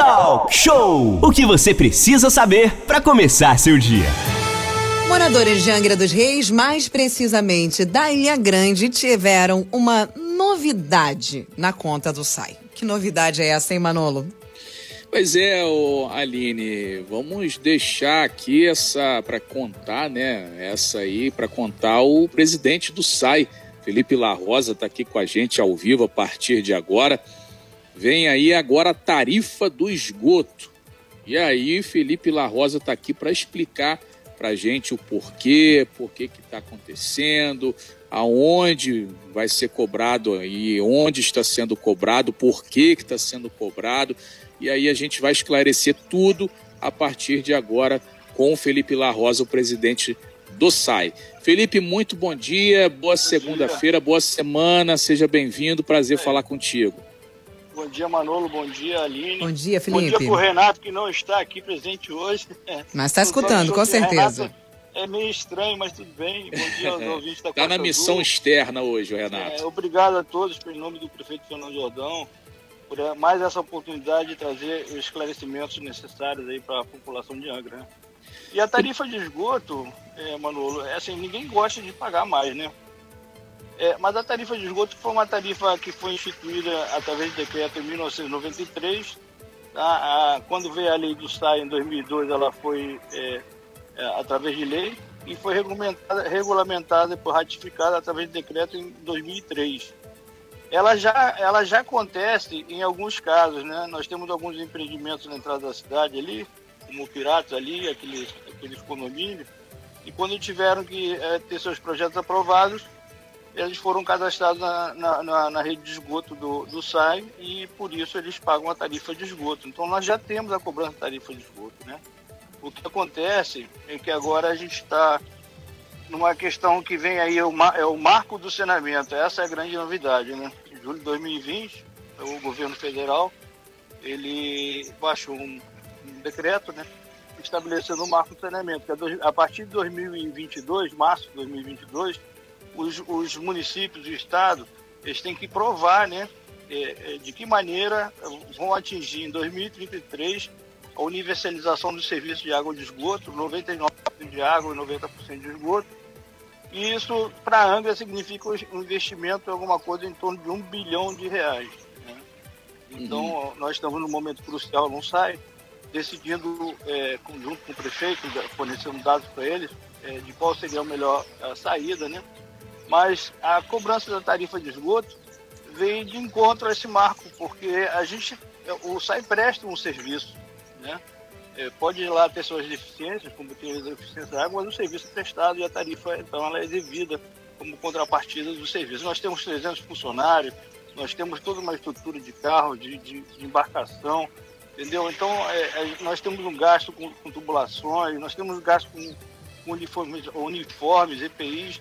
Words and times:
Talk 0.00 0.56
Show! 0.56 1.18
O 1.22 1.30
que 1.30 1.44
você 1.44 1.74
precisa 1.74 2.30
saber 2.30 2.72
para 2.86 3.02
começar 3.02 3.58
seu 3.58 3.76
dia. 3.76 4.06
Moradores 5.06 5.62
de 5.62 5.70
Angra 5.70 5.94
dos 5.94 6.10
Reis, 6.10 6.50
mais 6.50 6.88
precisamente 6.88 7.84
da 7.84 8.10
Ilha 8.10 8.34
Grande, 8.34 8.88
tiveram 8.88 9.66
uma 9.70 10.08
novidade 10.16 11.46
na 11.54 11.70
conta 11.70 12.14
do 12.14 12.24
SAI. 12.24 12.56
Que 12.74 12.82
novidade 12.82 13.42
é 13.42 13.48
essa, 13.48 13.74
hein, 13.74 13.80
Manolo? 13.80 14.26
Pois 15.10 15.36
é, 15.36 15.60
Aline, 16.14 17.04
vamos 17.06 17.58
deixar 17.58 18.24
aqui 18.24 18.66
essa 18.66 19.22
para 19.22 19.38
contar, 19.38 20.08
né? 20.08 20.50
Essa 20.58 21.00
aí 21.00 21.30
para 21.30 21.46
contar 21.46 22.00
o 22.00 22.26
presidente 22.26 22.90
do 22.90 23.02
SAI, 23.02 23.46
Felipe 23.84 24.16
La 24.16 24.32
Rosa, 24.32 24.72
está 24.72 24.86
aqui 24.86 25.04
com 25.04 25.18
a 25.18 25.26
gente 25.26 25.60
ao 25.60 25.76
vivo 25.76 26.04
a 26.04 26.08
partir 26.08 26.62
de 26.62 26.72
agora. 26.72 27.20
Vem 28.00 28.28
aí 28.28 28.54
agora 28.54 28.90
a 28.90 28.94
tarifa 28.94 29.68
do 29.68 29.90
esgoto. 29.90 30.70
E 31.26 31.36
aí, 31.36 31.82
Felipe 31.82 32.30
La 32.30 32.46
Rosa 32.46 32.78
está 32.78 32.92
aqui 32.92 33.12
para 33.12 33.30
explicar 33.30 34.00
para 34.38 34.48
a 34.48 34.56
gente 34.56 34.94
o 34.94 34.96
porquê, 34.96 35.86
por 35.98 36.10
que 36.10 36.24
está 36.24 36.56
acontecendo, 36.56 37.76
aonde 38.10 39.06
vai 39.34 39.50
ser 39.50 39.68
cobrado 39.68 40.42
e 40.42 40.80
onde 40.80 41.20
está 41.20 41.44
sendo 41.44 41.76
cobrado, 41.76 42.32
por 42.32 42.64
que 42.64 42.96
está 42.98 43.18
sendo 43.18 43.50
cobrado 43.50 44.16
e 44.58 44.70
aí 44.70 44.88
a 44.88 44.94
gente 44.94 45.20
vai 45.20 45.32
esclarecer 45.32 45.94
tudo 46.08 46.50
a 46.80 46.90
partir 46.90 47.42
de 47.42 47.52
agora 47.52 48.00
com 48.34 48.50
o 48.50 48.56
Felipe 48.56 48.96
La 48.96 49.10
Rosa, 49.10 49.42
o 49.42 49.46
presidente 49.46 50.16
do 50.52 50.70
SAI. 50.70 51.12
Felipe, 51.42 51.80
muito 51.80 52.16
bom 52.16 52.34
dia, 52.34 52.88
boa 52.88 53.18
segunda-feira, 53.18 54.00
boa 54.00 54.22
semana, 54.22 54.96
seja 54.96 55.28
bem-vindo, 55.28 55.84
prazer 55.84 56.16
falar 56.16 56.42
contigo. 56.42 57.09
Bom 57.80 57.88
dia, 57.88 58.08
Manolo, 58.10 58.46
bom 58.46 58.66
dia, 58.66 59.00
Aline. 59.00 59.38
Bom 59.38 59.50
dia, 59.50 59.80
Felipe. 59.80 60.10
Bom 60.10 60.18
dia 60.18 60.28
para 60.28 60.36
o 60.36 60.38
Renato, 60.38 60.80
que 60.82 60.92
não 60.92 61.08
está 61.08 61.40
aqui 61.40 61.62
presente 61.62 62.12
hoje. 62.12 62.46
Mas 62.92 63.06
está 63.06 63.22
escutando, 63.22 63.72
com 63.72 63.84
certeza. 63.86 64.42
Renato 64.42 64.60
é 64.92 65.06
meio 65.06 65.30
estranho, 65.30 65.78
mas 65.78 65.92
tudo 65.92 66.12
bem. 66.14 66.50
Bom 66.50 66.70
dia 66.78 66.90
aos 66.90 67.00
ouvintes 67.06 67.40
da 67.40 67.50
Está 67.50 67.68
na 67.68 67.78
missão 67.78 68.20
externa 68.20 68.82
hoje, 68.82 69.16
Renato. 69.16 69.62
É, 69.62 69.64
obrigado 69.64 70.18
a 70.18 70.24
todos, 70.24 70.58
em 70.66 70.76
nome 70.76 70.98
do 70.98 71.08
prefeito 71.08 71.46
Fernando 71.46 71.72
Jordão, 71.72 72.28
por 72.86 72.98
mais 73.16 73.40
essa 73.40 73.60
oportunidade 73.60 74.30
de 74.30 74.36
trazer 74.36 74.84
os 74.86 74.96
esclarecimentos 74.96 75.78
necessários 75.78 76.46
aí 76.50 76.60
para 76.60 76.80
a 76.80 76.84
população 76.84 77.38
de 77.38 77.48
Angra. 77.48 77.78
Né? 77.78 77.86
E 78.52 78.60
a 78.60 78.68
tarifa 78.68 79.06
de 79.06 79.16
esgoto, 79.16 79.90
é, 80.18 80.36
Manolo, 80.36 80.84
é 80.84 80.96
assim, 80.96 81.16
ninguém 81.16 81.46
gosta 81.46 81.80
de 81.80 81.92
pagar 81.92 82.26
mais, 82.26 82.54
né? 82.54 82.70
É, 83.80 83.96
mas 83.98 84.14
a 84.14 84.22
tarifa 84.22 84.58
de 84.58 84.66
esgoto 84.66 84.94
foi 84.94 85.10
uma 85.10 85.26
tarifa 85.26 85.78
que 85.78 85.90
foi 85.90 86.12
instituída 86.12 86.70
através 86.94 87.32
do 87.32 87.36
decreto 87.36 87.78
em 87.78 87.82
1993. 87.82 89.18
Tá? 89.72 89.82
A, 89.82 90.40
quando 90.42 90.70
veio 90.70 90.92
a 90.92 90.96
lei 90.96 91.14
do 91.14 91.26
SAI 91.26 91.60
em 91.60 91.68
2002, 91.68 92.28
ela 92.28 92.52
foi 92.52 93.00
é, 93.10 93.40
é, 93.96 94.20
através 94.20 94.54
de 94.54 94.66
lei 94.66 94.98
e 95.26 95.34
foi 95.34 95.54
regulamentada, 95.54 96.28
regulamentada 96.28 97.14
e 97.14 97.30
ratificada 97.30 97.96
através 97.96 98.26
de 98.26 98.34
decreto 98.34 98.76
em 98.76 98.90
2003 99.02 99.94
ela 100.70 100.96
já, 100.96 101.34
ela 101.36 101.64
já 101.64 101.80
acontece 101.80 102.64
em 102.68 102.80
alguns 102.80 103.18
casos, 103.18 103.64
né? 103.64 103.88
Nós 103.88 104.06
temos 104.06 104.30
alguns 104.30 104.56
empreendimentos 104.56 105.26
na 105.26 105.34
entrada 105.34 105.66
da 105.66 105.74
cidade 105.74 106.16
ali, 106.16 106.46
como 106.86 107.08
Piratas 107.08 107.52
ali, 107.52 107.88
aqueles, 107.88 108.32
aqueles 108.48 108.80
condomínios, 108.82 109.48
e 110.06 110.12
quando 110.12 110.38
tiveram 110.38 110.84
que 110.84 111.14
é, 111.14 111.40
ter 111.40 111.58
seus 111.58 111.80
projetos 111.80 112.16
aprovados, 112.16 112.84
eles 113.54 113.78
foram 113.78 114.04
cadastrados 114.04 114.60
na, 114.60 114.94
na, 114.94 115.22
na, 115.22 115.50
na, 115.50 115.62
rede 115.62 115.82
de 115.82 115.90
esgoto 115.90 116.34
do, 116.34 116.66
do 116.66 116.80
SAI 116.80 117.24
e 117.38 117.66
por 117.76 117.92
isso 117.92 118.16
eles 118.16 118.38
pagam 118.38 118.70
a 118.70 118.74
tarifa 118.74 119.14
de 119.14 119.24
esgoto. 119.24 119.68
Então 119.68 119.86
nós 119.86 120.04
já 120.04 120.18
temos 120.18 120.52
a 120.52 120.60
cobrança 120.60 120.92
de 120.92 120.98
tarifa 120.98 121.34
de 121.34 121.42
esgoto, 121.42 121.74
né? 121.84 122.00
O 122.62 122.70
que 122.70 122.86
acontece 122.86 123.68
é 123.88 123.98
que 123.98 124.10
agora 124.10 124.48
a 124.48 124.54
gente 124.54 124.74
está 124.74 125.20
numa 126.08 126.34
questão 126.34 126.82
que 126.82 126.96
vem 126.96 127.18
aí, 127.18 127.38
é 127.38 127.44
o, 127.44 127.52
é 127.74 127.86
o 127.86 127.96
marco 127.96 128.38
do 128.38 128.50
saneamento. 128.50 129.14
Essa 129.14 129.42
é 129.42 129.44
a 129.46 129.48
grande 129.48 129.76
novidade, 129.76 130.34
né? 130.34 130.52
Em 130.70 130.76
julho 130.76 130.98
de 130.98 131.04
2020, 131.04 131.84
o 132.18 132.40
governo 132.40 132.76
federal, 132.76 133.32
ele 134.02 134.92
baixou 135.00 135.34
um, 135.34 135.60
um 136.06 136.20
decreto, 136.20 136.72
né? 136.72 136.84
Estabelecendo 137.42 138.04
o 138.04 138.08
marco 138.08 138.34
do 138.34 138.40
saneamento. 138.40 138.84
Que 138.84 138.92
é 138.92 139.18
a 139.22 139.32
partir 139.32 139.64
de 139.64 139.70
2022, 139.70 140.92
março 140.92 141.28
de 141.30 141.36
2022, 141.36 142.20
os, 142.80 143.02
os 143.06 143.36
municípios 143.36 144.06
e 144.06 144.10
o 144.10 144.14
Estado, 144.14 144.66
eles 145.04 145.20
têm 145.20 145.34
que 145.34 145.46
provar, 145.46 146.08
né? 146.08 146.28
É, 146.68 147.14
é, 147.14 147.18
de 147.18 147.32
que 147.32 147.44
maneira 147.44 148.12
vão 148.56 148.72
atingir 148.72 149.24
em 149.24 149.30
2033 149.30 150.48
a 150.94 151.02
universalização 151.02 151.92
do 151.92 152.00
serviço 152.00 152.44
de 152.44 152.52
água 152.52 152.72
de 152.72 152.82
esgoto, 152.82 153.32
99% 153.32 153.90
de 154.30 154.40
água 154.40 154.72
e 154.72 154.78
90% 154.78 155.40
de 155.40 155.48
esgoto, 155.48 155.88
e 156.72 156.94
isso, 156.94 157.32
para 157.44 157.58
a 157.58 157.74
Angra, 157.74 157.96
significa 157.96 158.48
um 158.48 158.80
investimento 158.80 159.50
em 159.50 159.52
alguma 159.52 159.78
coisa 159.78 160.06
em 160.06 160.14
torno 160.14 160.38
de 160.38 160.48
um 160.48 160.62
bilhão 160.62 161.12
de 161.14 161.26
reais. 161.26 161.68
Né? 162.06 162.16
Então, 162.92 163.24
uhum. 163.24 163.54
nós 163.56 163.72
estamos 163.72 164.00
num 164.00 164.08
momento 164.08 164.42
crucial, 164.44 164.88
não 164.88 165.02
sai, 165.02 165.38
decidindo, 165.92 166.74
é, 166.86 167.18
junto 167.42 167.60
com 167.64 167.72
o 167.72 167.74
prefeito, 167.74 168.20
fornecendo 168.56 169.02
dados 169.02 169.26
para 169.28 169.44
eles, 169.44 169.70
é, 170.04 170.18
de 170.18 170.32
qual 170.34 170.54
seria 170.54 170.80
a 170.80 170.84
melhor 170.84 171.26
a 171.42 171.56
saída, 171.56 172.08
né? 172.08 172.22
Mas 172.90 173.32
a 173.40 173.62
cobrança 173.62 174.10
da 174.10 174.20
tarifa 174.20 174.58
de 174.60 174.68
esgoto 174.68 175.16
vem 175.74 176.04
de 176.04 176.16
encontro 176.16 176.68
a 176.68 176.72
esse 176.72 176.88
marco, 176.88 177.22
porque 177.38 177.88
a 177.92 178.04
gente, 178.04 178.36
o 178.82 178.98
SAI 178.98 179.22
presta 179.22 179.64
um 179.64 179.76
serviço, 179.76 180.34
né? 180.80 181.00
É, 181.56 181.70
pode 181.70 182.02
ir 182.02 182.10
lá 182.10 182.28
ter 182.28 182.42
suas 182.42 182.66
deficiências, 182.66 183.32
como 183.34 183.54
tem 183.54 183.76
as 183.76 183.84
deficiências 183.84 184.28
da 184.30 184.44
água, 184.44 184.64
mas 184.64 184.74
o 184.74 184.76
serviço 184.76 185.06
é 185.06 185.10
prestado 185.10 185.58
e 185.60 185.64
a 185.64 185.68
tarifa, 185.68 186.16
então, 186.16 186.44
ela 186.44 186.58
é 186.58 186.66
devida 186.66 187.20
como 187.58 187.76
contrapartida 187.76 188.52
do 188.52 188.66
serviço. 188.66 189.04
Nós 189.04 189.20
temos 189.20 189.44
300 189.44 189.78
funcionários, 189.80 190.52
nós 190.96 191.14
temos 191.14 191.38
toda 191.38 191.60
uma 191.60 191.74
estrutura 191.74 192.18
de 192.18 192.32
carro, 192.32 192.76
de, 192.76 192.96
de, 192.98 193.20
de 193.20 193.44
embarcação, 193.44 194.28
entendeu? 194.72 195.08
Então, 195.08 195.30
é, 195.50 195.60
é, 195.60 195.96
nós 196.00 196.20
temos 196.20 196.44
um 196.44 196.56
gasto 196.56 196.92
com, 196.92 197.12
com, 197.12 197.30
tubulações, 197.30 198.18
nós 198.18 198.34
temos 198.34 198.58
um 198.58 198.60
gasto 198.60 198.90
com, 198.90 199.14
com 199.64 199.72
uniformes, 199.72 200.26
uniformes, 200.34 201.22
EPIs, 201.22 201.80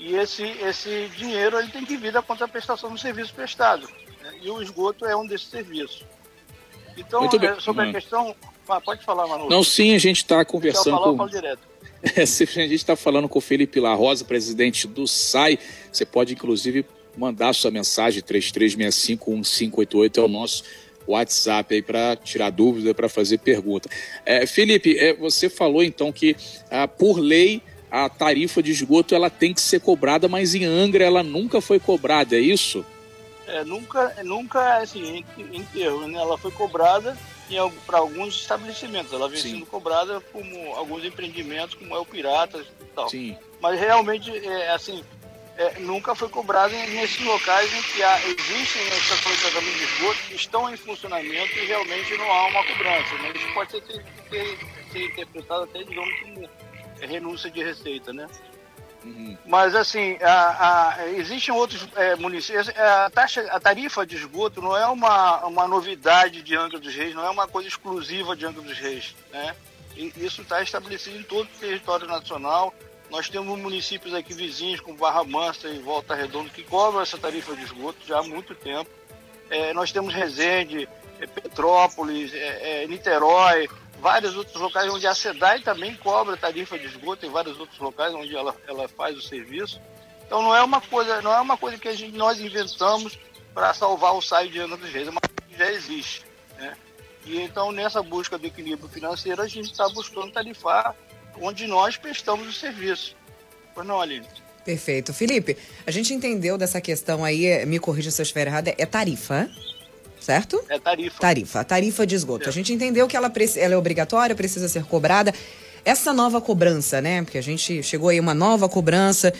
e 0.00 0.16
esse, 0.16 0.42
esse 0.42 1.08
dinheiro 1.16 1.58
ele 1.58 1.68
tem 1.68 1.84
que 1.84 1.96
vir 1.96 2.10
da 2.10 2.22
contraprestação 2.22 2.90
do 2.90 2.98
serviço 2.98 3.34
prestado. 3.34 3.86
Né? 4.22 4.32
E 4.42 4.50
o 4.50 4.62
esgoto 4.62 5.04
é 5.04 5.14
um 5.14 5.26
desses 5.26 5.48
serviços. 5.48 6.04
Então, 6.96 7.24
é, 7.26 7.60
sobre 7.60 7.84
a 7.84 7.88
hum. 7.88 7.92
questão 7.92 8.34
ah, 8.68 8.80
pode 8.80 9.04
falar, 9.04 9.26
Manu. 9.26 9.48
Não, 9.48 9.64
sim, 9.64 9.94
a 9.94 9.98
gente 9.98 10.18
está 10.18 10.44
conversando 10.44 10.96
falar, 10.96 11.16
com... 11.16 11.26
direto. 11.26 11.60
a 12.16 12.24
gente 12.24 12.74
está 12.74 12.94
falando 12.96 13.28
com 13.28 13.38
o 13.38 13.42
Felipe 13.42 13.80
La 13.80 13.94
Rosa, 13.94 14.24
presidente 14.24 14.86
do 14.86 15.06
SAI. 15.08 15.58
Você 15.92 16.06
pode, 16.06 16.34
inclusive, 16.34 16.86
mandar 17.16 17.52
sua 17.52 17.70
mensagem 17.70 18.22
33651588 18.22 20.18
é 20.18 20.20
o 20.20 20.28
nosso 20.28 20.62
WhatsApp 21.06 21.74
aí 21.74 21.82
para 21.82 22.14
tirar 22.16 22.50
dúvida, 22.50 22.94
para 22.94 23.08
fazer 23.08 23.38
pergunta. 23.38 23.90
É, 24.24 24.46
Felipe, 24.46 24.96
é, 24.96 25.14
você 25.14 25.50
falou 25.50 25.82
então 25.82 26.12
que 26.12 26.36
ah, 26.70 26.86
por 26.86 27.18
lei 27.18 27.60
a 27.90 28.08
tarifa 28.08 28.62
de 28.62 28.70
esgoto 28.70 29.14
ela 29.14 29.28
tem 29.28 29.52
que 29.52 29.60
ser 29.60 29.80
cobrada, 29.80 30.28
mas 30.28 30.54
em 30.54 30.64
Angra 30.64 31.04
ela 31.04 31.22
nunca 31.22 31.60
foi 31.60 31.80
cobrada, 31.80 32.36
é 32.36 32.40
isso? 32.40 32.84
É, 33.46 33.64
nunca, 33.64 34.14
nunca 34.22 34.76
assim, 34.78 35.24
em, 35.36 35.64
termos, 35.64 36.06
né? 36.06 36.18
Ela 36.18 36.38
foi 36.38 36.52
cobrada 36.52 37.16
para 37.84 37.98
alguns 37.98 38.36
estabelecimentos. 38.36 39.12
Ela 39.12 39.28
vem 39.28 39.40
Sim. 39.40 39.50
sendo 39.54 39.66
cobrada 39.66 40.20
como 40.32 40.74
alguns 40.76 41.04
empreendimentos, 41.04 41.74
como 41.74 41.94
é 41.94 41.98
o 41.98 42.06
Piratas 42.06 42.64
e 42.80 42.84
tal. 42.94 43.08
Sim. 43.08 43.36
Mas 43.60 43.80
realmente, 43.80 44.30
é, 44.30 44.70
assim, 44.70 45.02
é, 45.56 45.80
nunca 45.80 46.14
foi 46.14 46.28
cobrada 46.28 46.74
nesses 46.86 47.20
locais 47.24 47.72
em 47.74 47.82
que 47.82 48.02
há, 48.02 48.20
existem 48.24 48.82
estações 48.88 49.36
de 49.36 49.42
tratamento 49.42 49.76
de 49.76 49.84
esgoto 49.84 50.18
que 50.28 50.34
estão 50.34 50.72
em 50.72 50.76
funcionamento 50.76 51.58
e 51.58 51.66
realmente 51.66 52.16
não 52.16 52.30
há 52.30 52.46
uma 52.46 52.64
cobrança. 52.64 53.14
Né? 53.16 53.32
Isso 53.34 53.52
pode 53.52 53.70
ser, 53.72 54.04
ter, 54.30 54.58
ser 54.92 55.04
interpretado 55.06 55.64
até, 55.64 55.82
digamos, 55.82 56.20
como 56.20 56.48
renúncia 57.06 57.50
de 57.50 57.62
receita, 57.62 58.12
né? 58.12 58.26
Uhum. 59.04 59.36
Mas 59.46 59.74
assim, 59.74 60.18
a, 60.20 60.98
a, 60.98 61.08
existem 61.08 61.54
outros 61.54 61.88
é, 61.96 62.16
municípios. 62.16 62.68
É, 62.68 62.80
a, 62.80 63.10
taxa, 63.10 63.40
a 63.50 63.58
tarifa 63.58 64.04
de 64.04 64.16
esgoto 64.16 64.60
não 64.60 64.76
é 64.76 64.86
uma, 64.86 65.46
uma 65.46 65.66
novidade 65.66 66.42
de 66.42 66.54
Angra 66.54 66.78
dos 66.78 66.94
Reis, 66.94 67.14
não 67.14 67.24
é 67.24 67.30
uma 67.30 67.48
coisa 67.48 67.68
exclusiva 67.68 68.36
de 68.36 68.44
Angra 68.44 68.62
dos 68.62 68.78
Reis. 68.78 69.14
Né? 69.32 69.56
E 69.96 70.12
isso 70.16 70.42
está 70.42 70.62
estabelecido 70.62 71.18
em 71.18 71.22
todo 71.22 71.46
o 71.46 71.58
território 71.58 72.06
nacional. 72.06 72.74
Nós 73.10 73.28
temos 73.28 73.58
municípios 73.58 74.14
aqui 74.14 74.32
vizinhos, 74.32 74.80
como 74.80 74.96
Barra 74.96 75.24
Mansa 75.24 75.68
e 75.68 75.78
Volta 75.80 76.14
Redonda, 76.14 76.50
que 76.50 76.62
cobram 76.62 77.00
essa 77.00 77.18
tarifa 77.18 77.56
de 77.56 77.64
esgoto 77.64 77.98
já 78.06 78.18
há 78.18 78.22
muito 78.22 78.54
tempo. 78.54 78.88
É, 79.48 79.72
nós 79.72 79.90
temos 79.90 80.14
Resende, 80.14 80.88
é, 81.18 81.26
Petrópolis, 81.26 82.32
é, 82.32 82.82
é, 82.82 82.86
Niterói, 82.86 83.68
vários 84.00 84.36
outros 84.36 84.56
locais 84.56 84.92
onde 84.92 85.06
a 85.06 85.14
SEDAI 85.14 85.60
também 85.60 85.94
cobra 85.94 86.36
tarifa 86.36 86.78
de 86.78 86.86
esgoto, 86.86 87.22
tem 87.22 87.30
vários 87.30 87.58
outros 87.58 87.78
locais 87.78 88.14
onde 88.14 88.34
ela, 88.34 88.54
ela 88.66 88.88
faz 88.88 89.16
o 89.16 89.22
serviço. 89.22 89.80
Então 90.26 90.42
não 90.42 90.54
é 90.54 90.62
uma 90.62 90.80
coisa, 90.80 91.20
não 91.20 91.32
é 91.32 91.40
uma 91.40 91.56
coisa 91.56 91.78
que 91.78 91.88
a 91.88 91.94
gente, 91.94 92.16
nós 92.16 92.40
inventamos 92.40 93.18
para 93.54 93.74
salvar 93.74 94.14
o 94.14 94.22
saio 94.22 94.50
de 94.50 94.58
Ana 94.58 94.76
dos 94.76 94.90
Reis, 94.90 95.08
é 95.08 95.10
uma 95.10 95.20
coisa 95.20 95.48
que 95.48 95.58
já 95.58 95.72
existe. 95.72 96.24
Né? 96.56 96.76
E 97.26 97.40
então, 97.40 97.70
nessa 97.70 98.02
busca 98.02 98.38
do 98.38 98.46
equilíbrio 98.46 98.88
financeiro, 98.88 99.42
a 99.42 99.46
gente 99.46 99.70
está 99.70 99.88
buscando 99.88 100.32
tarifar 100.32 100.94
onde 101.40 101.66
nós 101.66 101.96
prestamos 101.96 102.48
o 102.48 102.52
serviço. 102.52 103.14
Pois 103.74 103.86
não, 103.86 104.00
Aline? 104.00 104.26
Perfeito. 104.64 105.12
Felipe, 105.12 105.56
a 105.86 105.90
gente 105.90 106.12
entendeu 106.12 106.56
dessa 106.56 106.80
questão 106.80 107.24
aí, 107.24 107.64
me 107.66 107.78
corrija 107.78 108.10
se 108.10 108.20
eu 108.20 108.24
estiver 108.24 108.46
errada, 108.46 108.74
é 108.76 108.86
tarifa, 108.86 109.50
certo? 110.20 110.62
É 110.68 110.78
tarifa. 110.78 111.18
Tarifa, 111.18 111.64
tarifa 111.64 112.06
de 112.06 112.14
esgoto. 112.14 112.46
É. 112.46 112.48
A 112.48 112.52
gente 112.52 112.72
entendeu 112.72 113.08
que 113.08 113.16
ela, 113.16 113.32
ela 113.56 113.74
é 113.74 113.76
obrigatória, 113.76 114.36
precisa 114.36 114.68
ser 114.68 114.84
cobrada. 114.84 115.34
Essa 115.84 116.12
nova 116.12 116.40
cobrança, 116.40 117.00
né? 117.00 117.22
Porque 117.22 117.38
a 117.38 117.42
gente 117.42 117.82
chegou 117.82 118.10
aí 118.10 118.20
uma 118.20 118.34
nova 118.34 118.68
cobrança 118.68 119.32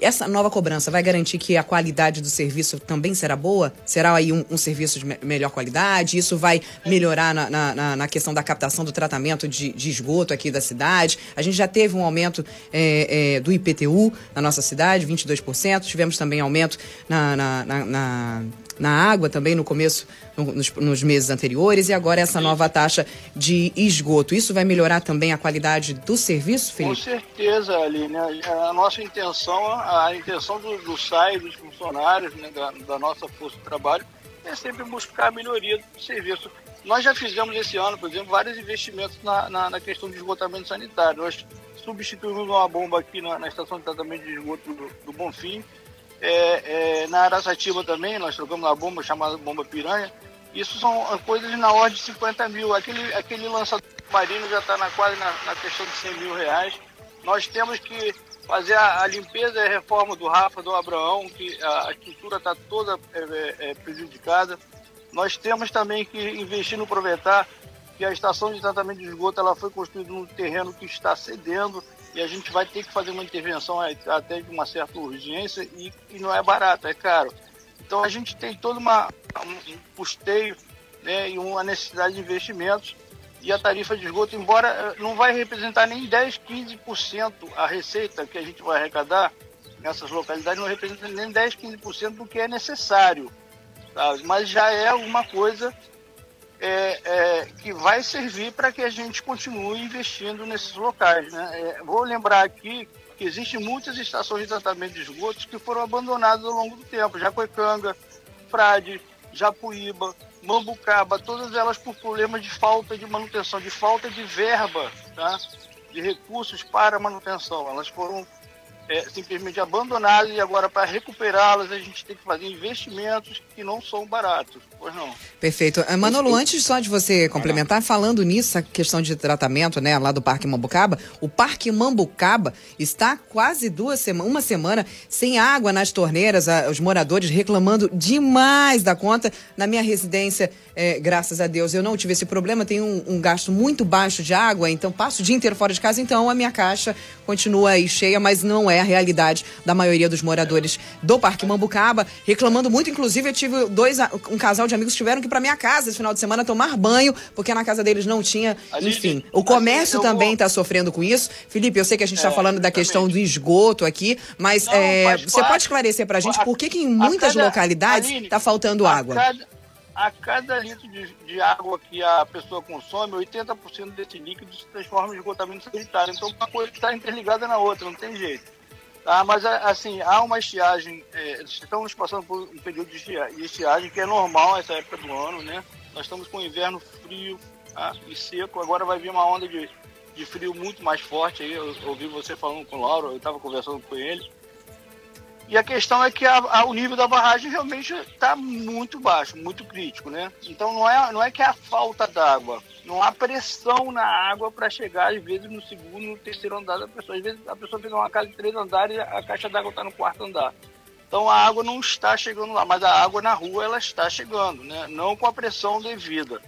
essa 0.00 0.28
nova 0.28 0.50
cobrança 0.50 0.90
vai 0.90 1.02
garantir 1.02 1.38
que 1.38 1.56
a 1.56 1.62
qualidade 1.62 2.20
do 2.20 2.28
serviço 2.28 2.78
também 2.78 3.14
será 3.14 3.34
boa? 3.34 3.72
Será 3.84 4.14
aí 4.14 4.32
um, 4.32 4.44
um 4.50 4.56
serviço 4.56 4.98
de 4.98 5.04
me 5.04 5.18
melhor 5.22 5.50
qualidade? 5.50 6.16
Isso 6.16 6.36
vai 6.36 6.60
melhorar 6.86 7.34
na, 7.34 7.50
na, 7.50 7.96
na, 7.96 8.08
questão 8.08 8.32
da 8.32 8.42
captação 8.42 8.84
do 8.84 8.92
tratamento 8.92 9.48
de, 9.48 9.72
de, 9.72 9.90
esgoto 9.90 10.32
aqui 10.32 10.50
da 10.50 10.60
cidade? 10.60 11.18
A 11.36 11.42
gente 11.42 11.56
já 11.56 11.68
teve 11.68 11.96
um 11.96 12.02
aumento 12.02 12.44
é, 12.72 13.34
é, 13.36 13.40
do 13.40 13.52
IPTU 13.52 14.12
na 14.34 14.40
nossa 14.40 14.62
cidade, 14.62 15.06
22%. 15.06 15.80
Tivemos 15.82 16.16
também 16.16 16.40
aumento 16.40 16.78
na, 17.08 17.36
na 17.36 18.44
na 18.78 18.90
água 18.90 19.28
também 19.28 19.54
no 19.54 19.64
começo, 19.64 20.06
no, 20.36 20.52
nos, 20.52 20.72
nos, 20.74 21.02
meses 21.02 21.30
anteriores, 21.30 21.88
e 21.88 21.92
agora 21.92 22.20
essa 22.20 22.40
nova 22.40 22.68
taxa 22.68 23.06
de 23.34 23.72
esgoto. 23.76 24.34
Isso 24.34 24.54
vai 24.54 24.64
melhorar 24.64 25.00
também 25.00 25.32
a 25.32 25.38
qualidade 25.38 25.94
do 25.94 26.16
serviço, 26.16 26.72
Felipe? 26.72 26.96
Com 26.96 27.02
certeza, 27.02 27.76
Aline. 27.76 28.16
A 28.16 28.72
nossa 28.72 29.02
intenção, 29.02 29.72
a 29.72 30.14
intenção 30.14 30.60
do, 30.60 30.78
do 30.78 30.96
SAI, 30.96 31.38
dos 31.38 31.54
funcionários, 31.54 32.34
né, 32.34 32.50
da, 32.54 32.70
da 32.70 32.98
nossa 32.98 33.28
força 33.28 33.56
de 33.56 33.62
trabalho, 33.62 34.04
é 34.44 34.54
sempre 34.54 34.84
buscar 34.84 35.28
a 35.28 35.30
melhoria 35.30 35.78
do 35.78 36.02
serviço. 36.02 36.50
Nós 36.84 37.04
já 37.04 37.14
fizemos 37.14 37.54
esse 37.54 37.76
ano, 37.76 37.98
por 37.98 38.08
exemplo, 38.08 38.30
vários 38.30 38.56
investimentos 38.56 39.18
na, 39.22 39.50
na, 39.50 39.70
na 39.70 39.80
questão 39.80 40.08
de 40.08 40.16
esgotamento 40.16 40.68
sanitário. 40.68 41.22
Nós 41.22 41.44
substituímos 41.84 42.46
uma 42.46 42.68
bomba 42.68 43.00
aqui 43.00 43.20
na, 43.20 43.38
na 43.38 43.48
estação 43.48 43.78
de 43.78 43.84
tratamento 43.84 44.24
de 44.24 44.34
esgoto 44.34 44.72
do, 44.72 44.90
do 45.06 45.12
Bonfim, 45.12 45.64
é, 46.20 47.02
é, 47.02 47.06
na 47.08 47.22
Araçatiba 47.22 47.84
também, 47.84 48.18
nós 48.18 48.34
trocamos 48.34 48.66
uma 48.66 48.74
bomba 48.74 49.02
chamada 49.02 49.36
bomba 49.36 49.64
piranha. 49.64 50.12
Isso 50.54 50.78
são 50.78 51.06
coisas 51.24 51.56
na 51.58 51.72
ordem 51.72 51.96
de 51.96 52.02
50 52.02 52.48
mil. 52.48 52.74
Aquele, 52.74 53.14
aquele 53.14 53.48
lançador 53.48 53.86
marino 54.10 54.48
já 54.48 54.58
está 54.58 54.76
na 54.76 54.90
quase 54.90 55.16
na, 55.16 55.32
na, 55.46 55.54
questão 55.56 55.86
de 55.86 55.92
100 55.92 56.14
mil 56.14 56.34
reais. 56.34 56.74
Nós 57.22 57.46
temos 57.46 57.78
que 57.78 58.14
fazer 58.46 58.74
a, 58.74 59.02
a 59.02 59.06
limpeza 59.06 59.58
e 59.58 59.66
a 59.66 59.68
reforma 59.68 60.16
do 60.16 60.26
Rafa, 60.26 60.62
do 60.62 60.74
Abraão, 60.74 61.28
que 61.28 61.62
a, 61.62 61.88
a 61.88 61.92
estrutura 61.92 62.38
está 62.38 62.56
toda 62.68 62.98
é, 63.12 63.18
é, 63.20 63.70
é, 63.70 63.74
prejudicada. 63.74 64.58
Nós 65.12 65.36
temos 65.36 65.70
também 65.70 66.04
que 66.04 66.18
investir 66.18 66.76
no 66.76 66.84
aproveitar 66.84 67.46
que 67.96 68.04
a 68.04 68.12
estação 68.12 68.52
de 68.52 68.60
tratamento 68.60 68.98
de 68.98 69.06
esgoto 69.06 69.40
ela 69.40 69.54
foi 69.54 69.70
construída 69.70 70.10
num 70.10 70.24
terreno 70.24 70.72
que 70.72 70.86
está 70.86 71.14
cedendo 71.14 71.82
e 72.18 72.20
a 72.20 72.26
gente 72.26 72.50
vai 72.50 72.66
ter 72.66 72.82
que 72.82 72.92
fazer 72.92 73.12
uma 73.12 73.22
intervenção 73.22 73.78
até 73.80 74.42
de 74.42 74.50
uma 74.50 74.66
certa 74.66 74.98
urgência 74.98 75.62
e, 75.62 75.92
e 76.10 76.18
não 76.18 76.34
é 76.34 76.42
barato, 76.42 76.88
é 76.88 76.92
caro. 76.92 77.32
Então 77.80 78.02
a 78.02 78.08
gente 78.08 78.34
tem 78.34 78.56
todo 78.56 78.78
uma, 78.78 79.08
um 79.46 79.78
custeio 79.96 80.56
né, 81.04 81.30
e 81.30 81.38
uma 81.38 81.62
necessidade 81.62 82.16
de 82.16 82.20
investimentos 82.20 82.96
e 83.40 83.52
a 83.52 83.58
tarifa 83.58 83.96
de 83.96 84.04
esgoto, 84.04 84.34
embora 84.34 84.66
eh, 84.68 85.00
não 85.00 85.14
vai 85.14 85.32
representar 85.32 85.86
nem 85.86 86.06
10, 86.06 86.40
15% 86.40 87.32
a 87.56 87.68
receita 87.68 88.26
que 88.26 88.36
a 88.36 88.42
gente 88.42 88.62
vai 88.62 88.80
arrecadar 88.80 89.32
nessas 89.78 90.10
localidades, 90.10 90.60
não 90.60 90.66
representa 90.66 91.06
nem 91.06 91.30
10, 91.30 91.54
15% 91.54 92.16
do 92.16 92.26
que 92.26 92.40
é 92.40 92.48
necessário. 92.48 93.30
Sabe? 93.94 94.24
Mas 94.24 94.48
já 94.48 94.72
é 94.72 94.88
alguma 94.88 95.22
coisa 95.24 95.72
é, 96.60 97.00
é, 97.04 97.46
que 97.62 97.72
vai 97.72 98.02
servir 98.02 98.52
para 98.52 98.72
que 98.72 98.82
a 98.82 98.90
gente 98.90 99.22
continue 99.22 99.80
investindo 99.80 100.44
nesses 100.44 100.74
locais. 100.74 101.32
Né? 101.32 101.60
É, 101.60 101.82
vou 101.84 102.02
lembrar 102.02 102.44
aqui 102.44 102.88
que 103.16 103.24
existem 103.24 103.60
muitas 103.60 103.96
estações 103.98 104.42
de 104.42 104.48
tratamento 104.48 104.94
de 104.94 105.02
esgotos 105.02 105.44
que 105.44 105.58
foram 105.58 105.82
abandonadas 105.82 106.44
ao 106.44 106.52
longo 106.52 106.76
do 106.76 106.84
tempo. 106.84 107.18
Jacuecanga, 107.18 107.96
Frade, 108.48 109.00
Japuíba, 109.32 110.14
Mambucaba, 110.42 111.18
todas 111.18 111.54
elas 111.54 111.76
por 111.76 111.94
problemas 111.96 112.42
de 112.42 112.50
falta 112.50 112.96
de 112.96 113.06
manutenção, 113.06 113.60
de 113.60 113.70
falta 113.70 114.08
de 114.08 114.22
verba, 114.22 114.90
tá? 115.14 115.38
de 115.92 116.00
recursos 116.00 116.62
para 116.62 116.98
manutenção. 116.98 117.68
Elas 117.68 117.88
foram 117.88 118.26
é, 118.88 119.04
simplesmente 119.10 119.60
abandonadas 119.60 120.30
e 120.34 120.40
agora 120.40 120.68
para 120.68 120.90
recuperá-las 120.90 121.70
a 121.70 121.78
gente 121.78 122.04
tem 122.04 122.16
que 122.16 122.24
fazer 122.24 122.46
investimentos 122.46 123.42
que 123.54 123.62
não 123.62 123.82
são 123.82 124.06
baratos, 124.06 124.62
pois 124.78 124.94
não. 124.94 125.10
Perfeito. 125.38 125.84
Eh, 125.86 125.96
Manolo, 125.96 126.34
antes 126.34 126.64
só 126.64 126.80
de 126.80 126.88
você 126.88 127.28
complementar, 127.28 127.82
falando 127.82 128.22
nisso, 128.22 128.56
a 128.56 128.62
questão 128.62 129.02
de 129.02 129.14
tratamento, 129.14 129.80
né, 129.80 129.98
lá 129.98 130.10
do 130.10 130.22
Parque 130.22 130.46
Mambucaba, 130.46 130.98
o 131.20 131.28
Parque 131.28 131.70
Mambucaba 131.70 132.54
está 132.78 133.16
quase 133.16 133.68
duas 133.68 134.00
semanas, 134.00 134.30
uma 134.30 134.40
semana 134.40 134.86
sem 135.08 135.38
água 135.38 135.72
nas 135.72 135.92
torneiras, 135.92 136.46
os 136.70 136.80
moradores 136.80 137.28
reclamando 137.28 137.90
demais 137.92 138.82
da 138.82 138.96
conta. 138.96 139.30
Na 139.56 139.66
minha 139.66 139.82
residência, 139.82 140.50
é, 140.74 140.98
graças 140.98 141.40
a 141.40 141.46
Deus, 141.46 141.74
eu 141.74 141.82
não 141.82 141.96
tive 141.96 142.14
esse 142.14 142.24
problema, 142.24 142.64
tenho 142.64 142.84
um, 142.84 143.04
um 143.16 143.20
gasto 143.20 143.52
muito 143.52 143.84
baixo 143.84 144.22
de 144.22 144.32
água, 144.32 144.70
então 144.70 144.90
passo 144.90 145.20
o 145.20 145.24
dia 145.24 145.36
inteiro 145.36 145.54
fora 145.54 145.74
de 145.74 145.80
casa, 145.80 146.00
então 146.00 146.30
a 146.30 146.34
minha 146.34 146.50
caixa 146.50 146.96
continua 147.26 147.70
aí 147.70 147.86
cheia, 147.88 148.18
mas 148.18 148.42
não 148.42 148.70
é 148.70 148.77
é 148.78 148.80
a 148.80 148.84
realidade 148.84 149.44
da 149.64 149.74
maioria 149.74 150.08
dos 150.08 150.22
moradores 150.22 150.78
do 151.02 151.18
Parque 151.18 151.44
Mambucaba, 151.44 152.06
reclamando 152.24 152.70
muito. 152.70 152.88
Inclusive, 152.88 153.28
eu 153.28 153.32
tive 153.32 153.66
dois, 153.66 153.98
um 154.30 154.38
casal 154.38 154.66
de 154.66 154.74
amigos 154.74 154.94
que 154.94 154.98
tiveram 154.98 155.20
que 155.20 155.26
ir 155.26 155.30
para 155.30 155.40
minha 155.40 155.56
casa 155.56 155.88
esse 155.88 155.96
final 155.96 156.14
de 156.14 156.20
semana 156.20 156.44
tomar 156.44 156.76
banho, 156.76 157.14
porque 157.34 157.52
na 157.52 157.64
casa 157.64 157.84
deles 157.84 158.06
não 158.06 158.22
tinha. 158.22 158.56
Enfim, 158.80 159.22
o 159.32 159.44
comércio 159.44 160.00
também 160.00 160.32
está 160.32 160.48
sofrendo 160.48 160.90
com 160.90 161.02
isso. 161.02 161.30
Felipe, 161.48 161.78
eu 161.78 161.84
sei 161.84 161.98
que 161.98 162.04
a 162.04 162.06
gente 162.06 162.18
está 162.18 162.30
é, 162.30 162.34
falando 162.34 162.60
da 162.60 162.70
questão 162.70 163.08
do 163.08 163.18
esgoto 163.18 163.84
aqui, 163.84 164.18
mas 164.38 164.66
é, 164.68 165.16
você 165.18 165.42
pode 165.44 165.62
esclarecer 165.62 166.06
para 166.06 166.18
a 166.18 166.20
gente 166.20 166.38
por 166.44 166.56
que, 166.56 166.68
que 166.68 166.78
em 166.78 166.88
muitas 166.88 167.34
localidades 167.34 168.10
está 168.10 168.40
faltando 168.40 168.86
água? 168.86 169.16
A 169.94 170.12
cada 170.12 170.60
litro 170.60 170.88
de, 170.88 171.12
de, 171.26 171.40
água 171.40 171.76
que 171.76 172.00
a 172.00 172.24
pessoa 172.24 172.62
consome, 172.62 173.14
80% 173.14 173.90
desse 173.96 174.16
líquido 174.16 174.54
se 174.54 174.64
transforma 174.66 175.12
em 175.12 175.18
esgotamento 175.18 175.64
sanitário. 175.64 176.14
Então, 176.14 176.28
uma 176.28 176.46
coisa 176.46 176.70
está 176.70 176.94
interligada 176.94 177.48
na 177.48 177.58
outra, 177.58 177.84
não 177.84 177.94
tem 177.96 178.14
jeito. 178.14 178.57
Tá? 179.04 179.24
Mas, 179.24 179.44
assim, 179.44 180.00
há 180.02 180.22
uma 180.22 180.38
estiagem, 180.38 181.04
é, 181.12 181.42
estamos 181.42 181.94
passando 181.94 182.24
por 182.24 182.42
um 182.42 182.58
período 182.58 182.90
de 182.90 182.96
estiagem 183.44 183.90
que 183.90 184.00
é 184.00 184.06
normal 184.06 184.58
essa 184.58 184.74
época 184.74 184.98
do 184.98 185.12
ano, 185.12 185.42
né? 185.42 185.64
Nós 185.94 186.04
estamos 186.04 186.28
com 186.28 186.40
inverno 186.40 186.78
frio 186.78 187.38
tá? 187.72 187.94
e 188.06 188.14
seco, 188.14 188.60
agora 188.60 188.84
vai 188.84 188.98
vir 188.98 189.10
uma 189.10 189.26
onda 189.26 189.48
de, 189.48 189.68
de 190.14 190.26
frio 190.26 190.54
muito 190.54 190.82
mais 190.82 191.00
forte 191.00 191.42
aí, 191.42 191.52
eu 191.52 191.74
ouvi 191.86 192.06
você 192.06 192.36
falando 192.36 192.66
com 192.66 192.76
o 192.76 192.82
Lauro, 192.82 193.08
eu 193.08 193.16
estava 193.16 193.40
conversando 193.40 193.80
com 193.80 193.96
ele. 193.96 194.30
E 195.48 195.56
a 195.56 195.62
questão 195.62 196.04
é 196.04 196.10
que 196.10 196.26
a, 196.26 196.36
a, 196.36 196.64
o 196.66 196.74
nível 196.74 196.94
da 196.94 197.08
barragem 197.08 197.50
realmente 197.50 197.94
está 197.94 198.36
muito 198.36 199.00
baixo, 199.00 199.36
muito 199.36 199.64
crítico, 199.64 200.10
né? 200.10 200.30
Então 200.46 200.74
não 200.74 200.88
é, 200.88 201.10
não 201.10 201.22
é 201.22 201.30
que 201.30 201.40
é 201.40 201.46
a 201.46 201.54
falta 201.54 202.06
d'água, 202.06 202.62
não 202.84 203.02
há 203.02 203.12
pressão 203.12 203.90
na 203.92 204.04
água 204.04 204.50
para 204.50 204.70
chegar, 204.70 205.12
às 205.12 205.22
vezes, 205.22 205.50
no 205.50 205.62
segundo, 205.62 206.06
no 206.06 206.18
terceiro 206.18 206.56
andar 206.56 206.78
da 206.78 206.88
pessoa. 206.88 207.16
Às 207.16 207.22
vezes, 207.22 207.40
a 207.46 207.54
pessoa 207.54 207.80
tem 207.80 207.92
uma 207.92 208.08
casa 208.08 208.28
de 208.28 208.34
três 208.34 208.54
andares 208.54 208.96
e 208.96 209.00
a 209.00 209.22
caixa 209.22 209.48
d'água 209.48 209.70
está 209.70 209.84
no 209.84 209.92
quarto 209.92 210.24
andar. 210.24 210.54
Então, 211.06 211.28
a 211.28 211.36
água 211.36 211.62
não 211.62 211.80
está 211.80 212.16
chegando 212.16 212.52
lá, 212.52 212.64
mas 212.64 212.82
a 212.82 213.02
água 213.02 213.20
na 213.20 213.32
rua, 213.32 213.64
ela 213.64 213.78
está 213.78 214.08
chegando, 214.08 214.64
né? 214.64 214.86
não 214.88 215.16
com 215.16 215.26
a 215.26 215.32
pressão 215.32 215.80
devida. 215.80 216.40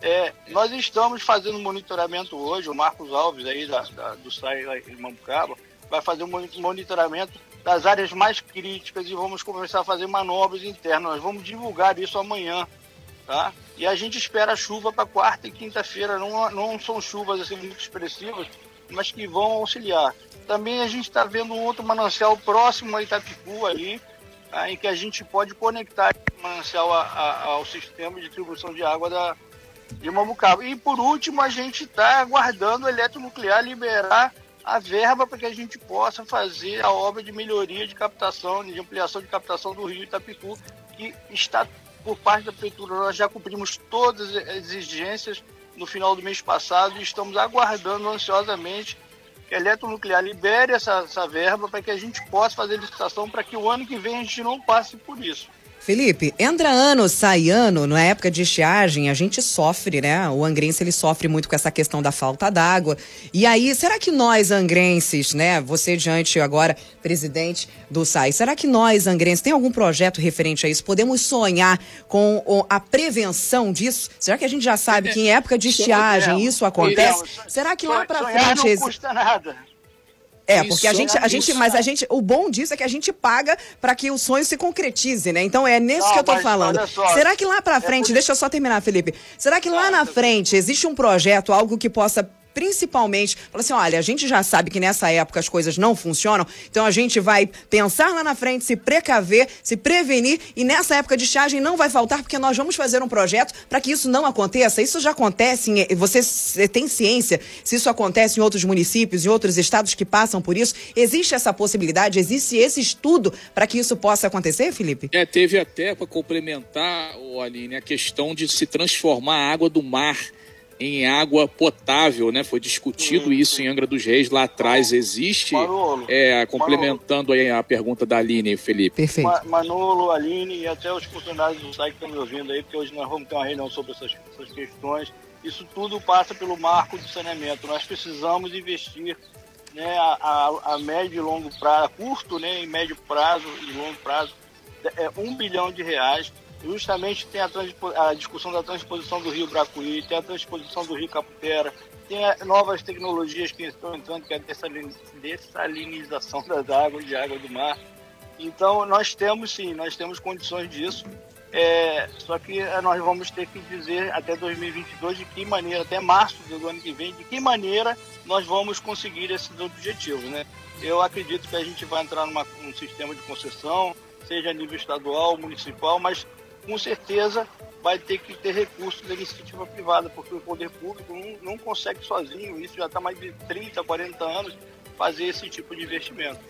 É, 0.00 0.32
nós 0.48 0.70
estamos 0.70 1.22
fazendo 1.22 1.58
monitoramento 1.58 2.36
hoje, 2.36 2.68
o 2.68 2.74
Marcos 2.74 3.12
Alves, 3.12 3.44
aí 3.46 3.66
da, 3.66 3.82
da 3.82 4.14
do 4.14 4.30
SAI 4.30 4.82
em 4.86 4.96
Mambucaba, 4.96 5.56
vai 5.90 6.00
fazer 6.00 6.22
um 6.22 6.28
monitoramento 6.60 7.32
das 7.64 7.86
áreas 7.86 8.12
mais 8.12 8.40
críticas 8.40 9.06
e 9.06 9.14
vamos 9.14 9.42
começar 9.42 9.80
a 9.80 9.84
fazer 9.84 10.06
manobras 10.06 10.62
internas. 10.62 11.12
Nós 11.12 11.22
vamos 11.22 11.44
divulgar 11.44 11.98
isso 11.98 12.18
amanhã 12.18 12.66
Tá? 13.28 13.52
E 13.76 13.86
a 13.86 13.94
gente 13.94 14.16
espera 14.16 14.56
chuva 14.56 14.90
para 14.90 15.04
quarta 15.04 15.46
e 15.46 15.50
quinta-feira. 15.50 16.18
Não, 16.18 16.50
não 16.50 16.80
são 16.80 16.98
chuvas 16.98 17.42
assim, 17.42 17.56
muito 17.56 17.78
expressivas, 17.78 18.48
mas 18.90 19.12
que 19.12 19.26
vão 19.26 19.52
auxiliar. 19.52 20.14
Também 20.46 20.80
a 20.80 20.88
gente 20.88 21.10
está 21.10 21.24
vendo 21.24 21.52
um 21.52 21.62
outro 21.62 21.84
manancial 21.84 22.38
próximo 22.38 22.96
a 22.96 23.02
Itapicu 23.02 23.66
ali, 23.66 24.00
tá? 24.50 24.70
em 24.70 24.78
que 24.78 24.86
a 24.86 24.94
gente 24.94 25.22
pode 25.24 25.54
conectar 25.54 26.10
esse 26.10 26.42
manancial 26.42 26.90
a, 26.90 27.02
a, 27.02 27.44
ao 27.48 27.66
sistema 27.66 28.14
de 28.14 28.28
distribuição 28.28 28.72
de 28.72 28.82
água 28.82 29.10
da, 29.10 29.36
de 29.92 30.10
Mamucaba. 30.10 30.64
E 30.64 30.74
por 30.74 30.98
último, 30.98 31.42
a 31.42 31.50
gente 31.50 31.84
está 31.84 32.20
aguardando 32.20 32.86
o 32.86 32.88
eletronuclear 32.88 33.62
liberar 33.62 34.34
a 34.68 34.78
verba 34.78 35.26
para 35.26 35.38
que 35.38 35.46
a 35.46 35.54
gente 35.54 35.78
possa 35.78 36.26
fazer 36.26 36.84
a 36.84 36.90
obra 36.90 37.22
de 37.22 37.32
melhoria 37.32 37.86
de 37.86 37.94
captação, 37.94 38.62
de 38.62 38.78
ampliação 38.78 39.22
de 39.22 39.26
captação 39.26 39.74
do 39.74 39.86
rio 39.86 40.04
Itapicu, 40.04 40.58
que 40.94 41.14
está 41.30 41.66
por 42.04 42.18
parte 42.18 42.44
da 42.44 42.52
prefeitura, 42.52 42.94
nós 42.94 43.16
já 43.16 43.26
cumprimos 43.30 43.78
todas 43.90 44.36
as 44.36 44.70
exigências 44.70 45.42
no 45.74 45.86
final 45.86 46.14
do 46.14 46.22
mês 46.22 46.42
passado 46.42 46.98
e 46.98 47.02
estamos 47.02 47.34
aguardando 47.38 48.10
ansiosamente 48.10 48.98
que 49.48 49.54
a 49.54 49.58
Eletronuclear 49.58 50.22
libere 50.22 50.72
essa, 50.72 50.98
essa 50.98 51.26
verba 51.26 51.66
para 51.66 51.80
que 51.80 51.90
a 51.90 51.96
gente 51.96 52.22
possa 52.26 52.54
fazer 52.54 52.76
licitação 52.78 53.28
para 53.28 53.42
que 53.42 53.56
o 53.56 53.70
ano 53.70 53.86
que 53.86 53.96
vem 53.96 54.18
a 54.18 54.22
gente 54.22 54.42
não 54.42 54.60
passe 54.60 54.98
por 54.98 55.18
isso. 55.24 55.48
Felipe, 55.88 56.34
entra 56.38 56.68
ano, 56.68 57.08
sai 57.08 57.48
ano, 57.48 57.86
na 57.86 58.02
época 58.02 58.30
de 58.30 58.42
estiagem, 58.42 59.08
a 59.08 59.14
gente 59.14 59.40
sofre, 59.40 60.02
né? 60.02 60.28
O 60.28 60.44
angrense, 60.44 60.82
ele 60.82 60.92
sofre 60.92 61.28
muito 61.28 61.48
com 61.48 61.54
essa 61.54 61.70
questão 61.70 62.02
da 62.02 62.12
falta 62.12 62.50
d'água. 62.50 62.94
E 63.32 63.46
aí, 63.46 63.74
será 63.74 63.98
que 63.98 64.10
nós 64.10 64.50
angrenses, 64.50 65.32
né? 65.32 65.62
Você 65.62 65.96
diante 65.96 66.38
agora, 66.40 66.76
presidente 67.02 67.70
do 67.90 68.04
SAI, 68.04 68.32
será 68.32 68.54
que 68.54 68.66
nós 68.66 69.06
angrenses, 69.06 69.40
tem 69.40 69.54
algum 69.54 69.72
projeto 69.72 70.20
referente 70.20 70.66
a 70.66 70.68
isso? 70.68 70.84
Podemos 70.84 71.22
sonhar 71.22 71.80
com 72.06 72.66
a 72.68 72.78
prevenção 72.78 73.72
disso? 73.72 74.10
Será 74.20 74.36
que 74.36 74.44
a 74.44 74.48
gente 74.48 74.62
já 74.62 74.76
sabe 74.76 75.08
que 75.08 75.20
em 75.20 75.30
época 75.30 75.56
de 75.56 75.68
estiagem 75.68 76.44
isso 76.44 76.66
acontece? 76.66 77.24
Será 77.48 77.74
que 77.74 77.86
lá 77.86 78.04
pra 78.04 78.24
frente... 78.24 78.74
Não 78.74 78.82
custa 78.82 79.14
nada. 79.14 79.56
É, 80.48 80.64
porque 80.64 80.86
a 80.86 80.94
gente, 80.94 81.16
a 81.18 81.28
gente, 81.28 81.52
mas 81.52 81.74
a 81.74 81.82
gente, 81.82 82.06
o 82.08 82.22
bom 82.22 82.48
disso 82.50 82.72
é 82.72 82.76
que 82.76 82.82
a 82.82 82.88
gente 82.88 83.12
paga 83.12 83.54
para 83.82 83.94
que 83.94 84.10
o 84.10 84.16
sonho 84.16 84.46
se 84.46 84.56
concretize, 84.56 85.30
né? 85.30 85.42
Então 85.42 85.68
é 85.68 85.78
nisso 85.78 86.10
que 86.10 86.18
eu 86.18 86.24
tô 86.24 86.38
falando. 86.38 86.80
Será 87.12 87.36
que 87.36 87.44
lá 87.44 87.60
para 87.60 87.78
frente, 87.82 88.06
é 88.06 88.08
por... 88.08 88.12
deixa 88.14 88.32
eu 88.32 88.36
só 88.36 88.48
terminar, 88.48 88.80
Felipe. 88.80 89.14
Será 89.36 89.60
que 89.60 89.68
lá 89.68 89.90
na 89.90 90.06
frente 90.06 90.56
existe 90.56 90.86
um 90.86 90.94
projeto, 90.94 91.52
algo 91.52 91.76
que 91.76 91.90
possa 91.90 92.28
principalmente, 92.54 93.36
fala 93.50 93.60
assim, 93.60 93.72
olha, 93.72 93.98
a 93.98 94.02
gente 94.02 94.26
já 94.26 94.42
sabe 94.42 94.70
que 94.70 94.80
nessa 94.80 95.10
época 95.10 95.40
as 95.40 95.48
coisas 95.48 95.78
não 95.78 95.94
funcionam, 95.94 96.46
então 96.70 96.84
a 96.84 96.90
gente 96.90 97.20
vai 97.20 97.48
pensar 97.68 98.12
lá 98.14 98.24
na 98.24 98.34
frente, 98.34 98.64
se 98.64 98.76
precaver, 98.76 99.48
se 99.62 99.76
prevenir 99.76 100.40
e 100.56 100.64
nessa 100.64 100.96
época 100.96 101.16
de 101.16 101.24
estiagem 101.24 101.60
não 101.60 101.76
vai 101.76 101.88
faltar 101.90 102.22
porque 102.22 102.38
nós 102.38 102.56
vamos 102.56 102.76
fazer 102.76 103.02
um 103.02 103.08
projeto 103.08 103.54
para 103.68 103.80
que 103.80 103.90
isso 103.90 104.08
não 104.08 104.26
aconteça. 104.26 104.82
Isso 104.82 105.00
já 105.00 105.10
acontece, 105.10 105.70
em, 105.70 105.94
você 105.94 106.68
tem 106.68 106.88
ciência 106.88 107.40
se 107.64 107.76
isso 107.76 107.88
acontece 107.88 108.40
em 108.40 108.42
outros 108.42 108.64
municípios, 108.64 109.24
em 109.24 109.28
outros 109.28 109.58
estados 109.58 109.94
que 109.94 110.04
passam 110.04 110.40
por 110.40 110.56
isso? 110.56 110.74
Existe 110.96 111.34
essa 111.34 111.52
possibilidade, 111.52 112.18
existe 112.18 112.56
esse 112.56 112.80
estudo 112.80 113.32
para 113.54 113.66
que 113.66 113.78
isso 113.78 113.96
possa 113.96 114.26
acontecer, 114.26 114.72
Felipe? 114.72 115.08
É, 115.12 115.24
teve 115.24 115.58
até 115.58 115.94
para 115.94 116.06
complementar, 116.06 117.14
Aline, 117.42 117.76
a 117.76 117.80
questão 117.80 118.34
de 118.34 118.48
se 118.48 118.66
transformar 118.66 119.36
a 119.36 119.52
água 119.52 119.70
do 119.70 119.82
mar 119.82 120.16
em 120.80 121.06
água 121.06 121.48
potável, 121.48 122.30
né? 122.30 122.44
Foi 122.44 122.60
discutido 122.60 123.32
isso 123.32 123.60
em 123.60 123.68
Angra 123.68 123.86
dos 123.86 124.04
Reis 124.04 124.30
lá 124.30 124.44
atrás. 124.44 124.92
Existe, 124.92 125.54
Manolo, 125.54 126.04
é, 126.08 126.46
complementando 126.46 127.32
aí 127.32 127.50
a 127.50 127.62
pergunta 127.62 128.06
da 128.06 128.18
Aline, 128.18 128.56
Felipe. 128.56 128.96
Perfeito. 128.96 129.48
Manolo, 129.48 130.10
Aline 130.10 130.58
e 130.58 130.66
até 130.66 130.92
os 130.92 131.04
funcionários 131.04 131.60
do 131.60 131.72
SAI 131.74 131.90
que 131.90 131.96
estão 131.96 132.08
me 132.08 132.18
ouvindo 132.18 132.52
aí, 132.52 132.62
porque 132.62 132.76
hoje 132.76 132.94
nós 132.94 133.08
vamos 133.08 133.28
ter 133.28 133.34
uma 133.34 133.44
reunião 133.44 133.68
sobre 133.68 133.92
essas, 133.92 134.16
essas 134.32 134.52
questões. 134.52 135.12
Isso 135.42 135.66
tudo 135.74 136.00
passa 136.00 136.34
pelo 136.34 136.56
marco 136.56 136.96
do 136.96 137.08
saneamento. 137.08 137.66
Nós 137.66 137.84
precisamos 137.84 138.54
investir 138.54 139.16
né, 139.74 139.96
a, 139.98 140.18
a, 140.20 140.74
a 140.74 140.78
médio 140.78 141.18
e 141.18 141.20
longo 141.20 141.50
prazo, 141.58 141.90
curto, 141.96 142.38
né, 142.38 142.62
em 142.62 142.66
médio 142.66 142.96
prazo 143.06 143.46
e 143.68 143.72
longo 143.72 143.96
prazo, 143.98 144.34
é 144.96 145.10
um 145.16 145.34
bilhão 145.34 145.70
de 145.70 145.82
reais 145.82 146.32
justamente 146.64 147.26
tem 147.26 147.40
a, 147.40 147.50
a, 148.08 148.14
discussão 148.14 148.52
da 148.52 148.62
transposição 148.62 149.20
do 149.22 149.30
rio 149.30 149.46
Bracuí, 149.46 150.02
tem 150.02 150.18
a 150.18 150.22
transposição 150.22 150.84
do 150.84 150.94
rio 150.94 151.08
Caputera, 151.08 151.72
tem 152.08 152.20
novas 152.46 152.82
tecnologias 152.82 153.52
que 153.52 153.64
estão 153.64 153.94
entrando, 153.94 154.24
que 154.24 154.34
é 154.34 154.38
a 154.38 155.20
dessalinização 155.20 156.42
das 156.46 156.68
águas, 156.70 157.04
de 157.04 157.14
água 157.14 157.38
do 157.38 157.50
mar. 157.50 157.78
Então, 158.38 158.86
nós 158.86 159.14
temos 159.14 159.50
sim, 159.50 159.74
nós 159.74 159.96
temos 159.96 160.18
condições 160.18 160.70
disso. 160.70 161.04
É, 161.50 162.08
só 162.18 162.38
que 162.38 162.60
é, 162.60 162.80
nós 162.82 163.02
vamos 163.02 163.30
ter 163.30 163.46
que 163.46 163.58
dizer 163.60 164.12
até 164.12 164.36
2022 164.36 165.18
de 165.18 165.24
que 165.24 165.44
maneira, 165.46 165.82
até 165.82 165.98
março 165.98 166.36
do 166.42 166.68
ano 166.68 166.80
que 166.80 166.92
vem, 166.92 167.14
de 167.14 167.24
que 167.24 167.40
maneira 167.40 167.96
nós 168.26 168.46
vamos 168.46 168.78
conseguir 168.78 169.30
esses 169.30 169.58
objetivos. 169.58 170.24
Né? 170.24 170.44
Eu 170.82 171.00
acredito 171.00 171.48
que 171.48 171.56
a 171.56 171.64
gente 171.64 171.84
vai 171.86 172.02
entrar 172.02 172.26
num 172.26 172.38
um 172.68 172.74
sistema 172.74 173.14
de 173.14 173.22
concessão, 173.22 173.96
seja 174.26 174.50
a 174.50 174.52
nível 174.52 174.76
estadual, 174.76 175.38
municipal, 175.38 175.98
mas 175.98 176.26
com 176.68 176.76
certeza 176.76 177.48
vai 177.82 177.98
ter 177.98 178.18
que 178.18 178.34
ter 178.34 178.52
recursos 178.52 179.00
da 179.08 179.14
iniciativa 179.14 179.66
privada, 179.66 180.10
porque 180.10 180.34
o 180.34 180.40
poder 180.40 180.68
público 180.68 181.14
não, 181.14 181.52
não 181.52 181.58
consegue 181.58 182.04
sozinho, 182.04 182.60
isso 182.60 182.76
já 182.76 182.84
está 182.84 183.00
mais 183.00 183.18
de 183.18 183.32
30, 183.48 183.82
40 183.82 184.24
anos, 184.24 184.58
fazer 184.98 185.26
esse 185.26 185.48
tipo 185.48 185.76
de 185.76 185.84
investimento. 185.84 186.40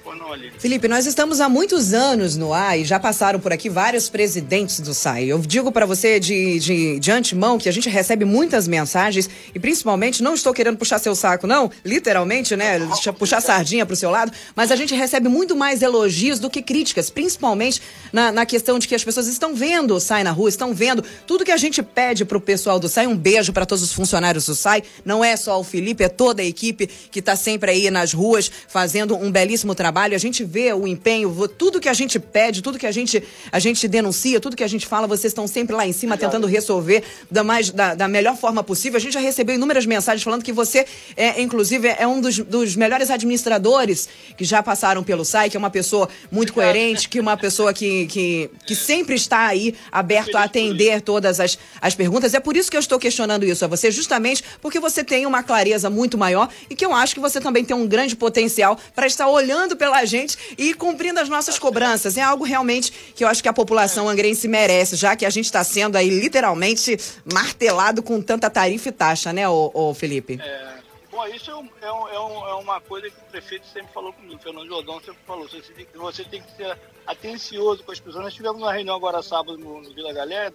Felipe, 0.59 0.89
nós 0.89 1.05
estamos 1.05 1.39
há 1.39 1.51
muitos 1.51 1.93
anos 1.93 2.35
no 2.35 2.55
ar 2.55 2.79
e 2.79 2.85
já 2.85 2.99
passaram 2.99 3.39
por 3.39 3.53
aqui 3.53 3.69
vários 3.69 4.09
presidentes 4.09 4.81
do 4.81 4.95
SAI. 4.95 5.27
Eu 5.27 5.39
digo 5.41 5.71
para 5.71 5.85
você 5.85 6.19
de, 6.19 6.59
de, 6.59 6.99
de 6.99 7.11
antemão 7.11 7.59
que 7.59 7.69
a 7.69 7.73
gente 7.73 7.91
recebe 7.91 8.25
muitas 8.25 8.67
mensagens 8.67 9.29
e 9.55 9.61
principalmente, 9.61 10.23
não 10.23 10.33
estou 10.33 10.55
querendo 10.55 10.79
puxar 10.79 10.99
seu 10.99 11.15
saco, 11.15 11.47
não, 11.47 11.71
literalmente, 11.85 12.57
né? 12.57 12.79
Puxar 13.19 13.43
sardinha 13.43 13.85
para 13.85 13.93
o 13.93 13.97
seu 13.97 14.11
lado, 14.11 14.33
mas 14.57 14.73
a 14.73 14.77
gente 14.77 14.95
recebe 14.95 15.29
muito 15.29 15.55
mais 15.55 15.83
elogios 15.83 16.39
do 16.39 16.49
que 16.49 16.63
críticas, 16.63 17.11
principalmente 17.11 17.83
na, 18.13 18.33
na 18.33 18.47
questão 18.47 18.79
de 18.79 18.89
que 18.89 18.95
as 18.95 19.05
pessoas 19.05 19.27
estão 19.27 19.55
vendo 19.55 19.95
o 19.95 20.01
SAI 20.01 20.25
na 20.25 20.31
rua, 20.31 20.49
estão 20.49 20.73
vendo 20.73 21.05
tudo 21.27 21.45
que 21.45 21.53
a 21.53 21.57
gente 21.59 21.83
pede 21.83 22.25
para 22.25 22.39
o 22.39 22.41
pessoal 22.41 22.81
do 22.81 22.89
SAI. 22.89 23.07
Um 23.07 23.17
beijo 23.17 23.53
para 23.53 23.67
todos 23.67 23.85
os 23.85 23.93
funcionários 23.93 24.47
do 24.47 24.55
SAI. 24.55 24.83
Não 25.05 25.23
é 25.23 25.37
só 25.37 25.61
o 25.61 25.65
Felipe, 25.65 26.03
é 26.03 26.09
toda 26.09 26.41
a 26.41 26.45
equipe 26.45 26.87
que 26.87 27.19
está 27.19 27.37
sempre 27.37 27.71
aí 27.71 27.91
nas 27.91 28.15
ruas 28.15 28.38
ruas 28.39 28.51
fazendo 28.69 29.17
um 29.17 29.31
belíssimo 29.31 29.75
trabalho. 29.75 30.15
A 30.15 30.19
gente 30.19 30.45
vê 30.45 30.73
o 30.73 30.87
empenho, 30.87 31.49
tudo 31.49 31.81
que 31.81 31.89
a 31.89 31.93
gente 31.93 32.19
pede, 32.19 32.63
tudo 32.63 32.79
que 32.79 32.87
a 32.87 32.93
gente, 32.93 33.23
a 33.51 33.59
gente 33.59 33.87
denuncia, 33.89 34.41
tudo 34.41 34.57
que 34.57 34.65
a 34.65 34.69
gente 34.69 34.87
fala, 34.87 35.07
vocês 35.07 35.31
estão 35.33 35.47
sempre 35.47 35.75
lá 35.75 35.87
em 35.87 35.93
cima 35.93 36.17
tentando 36.17 36.47
resolver 36.47 37.03
da, 37.31 37.43
mais, 37.43 37.71
da, 37.71 37.95
da, 37.95 38.09
melhor 38.09 38.37
forma 38.37 38.63
possível. 38.63 38.97
A 38.97 39.01
gente 39.01 39.15
já 39.15 39.21
recebeu 39.21 39.57
inúmeras 39.57 39.85
mensagens 39.85 40.23
falando 40.23 40.43
que 40.43 40.53
você, 40.53 40.87
é, 41.17 41.41
inclusive, 41.43 41.89
é 41.89 42.07
um 42.07 42.21
dos, 42.21 42.39
dos 42.39 42.77
melhores 42.77 43.11
administradores 43.11 44.09
que 44.37 44.45
já 44.45 44.63
passaram 44.63 45.03
pelo 45.03 45.25
SAI, 45.25 45.51
que 45.51 45.57
é 45.57 45.59
uma 45.61 45.71
pessoa 45.71 46.09
muito 46.31 46.53
coerente, 46.53 47.09
que 47.09 47.19
é 47.19 47.21
uma 47.21 47.37
pessoa 47.37 47.73
que, 47.73 48.07
que, 48.07 48.51
que 48.65 48.75
sempre 48.75 49.15
está 49.17 49.47
aí 49.47 49.75
aberto 49.91 50.37
a 50.37 50.45
atender 50.45 51.01
todas 51.03 51.41
as, 51.41 51.59
as 51.81 51.95
perguntas. 51.95 52.35
É 52.35 52.41
por 52.41 52.57
isso 52.57 52.71
que 52.71 52.77
eu 52.77 52.81
estou 52.81 52.99
questionando 52.99 53.45
isso 53.45 53.65
a 53.65 53.69
você, 53.69 53.91
justamente 53.91 54.45
porque 54.61 54.79
você 54.79 55.03
tem 55.03 55.27
uma 55.27 55.43
clareza 55.43 55.91
muito 55.91 56.17
maior 56.17 56.49
e 56.71 56.75
que 56.75 56.85
eu 56.85 56.93
acho 56.93 57.15
que 57.15 57.21
você 57.21 57.41
também 57.41 57.65
tem 57.65 57.77
um 57.77 57.87
grande 57.87 58.15
poder 58.15 58.28
potencial 58.29 58.79
para 58.95 59.07
estar 59.07 59.29
olhando 59.29 59.77
pela 59.77 60.05
gente 60.05 60.37
e 60.57 60.75
cumprindo 60.75 61.19
as 61.19 61.29
nossas 61.29 61.59
cobranças. 61.59 62.17
É 62.17 62.23
algo 62.23 62.45
realmente 62.45 62.93
que 63.15 63.25
eu 63.25 63.29
acho 63.29 63.43
que 63.43 63.49
a 63.49 63.53
população 63.53 64.09
angrense 64.09 64.47
merece, 64.47 64.97
já 64.97 65.17
que 65.17 65.25
a 65.25 65.31
gente 65.31 65.47
está 65.47 65.65
sendo 65.65 65.97
aí 65.97 66.09
literalmente 66.11 66.97
martelado 67.33 68.03
com 68.03 68.21
tanta 68.21 68.51
tarifa 68.51 68.91
e 68.91 68.93
taxa, 68.93 69.33
né, 69.33 69.49
ô, 69.49 69.71
ô 69.75 69.95
Felipe? 69.95 70.39
É. 70.41 70.79
Bom, 71.11 71.27
isso 71.27 71.51
é, 71.51 71.57
um, 71.57 71.69
é, 71.83 71.93
um, 72.21 72.47
é, 72.47 72.55
uma 72.55 72.81
coisa 72.81 73.11
que 73.11 73.17
o 73.17 73.31
prefeito 73.31 73.67
sempre 73.67 73.93
falou 73.93 74.13
comigo, 74.13 74.37
o 74.37 74.39
Fernando 74.39 74.69
Jordão 74.69 75.01
sempre 75.01 75.19
falou, 75.27 75.49
você 75.49 75.61
tem, 75.61 75.87
você 75.95 76.25
tem 76.25 76.41
que 76.41 76.57
ser 76.57 76.79
atencioso 77.07 77.83
com 77.83 77.91
as 77.91 77.99
pessoas. 77.99 78.25
Nós 78.25 78.35
tivemos 78.35 78.63
uma 78.63 78.73
reunião 78.73 78.95
agora 78.95 79.21
sábado 79.21 79.59
no, 79.59 79.83
no 79.83 79.93
Vila 79.93 80.13
Galera, 80.13 80.53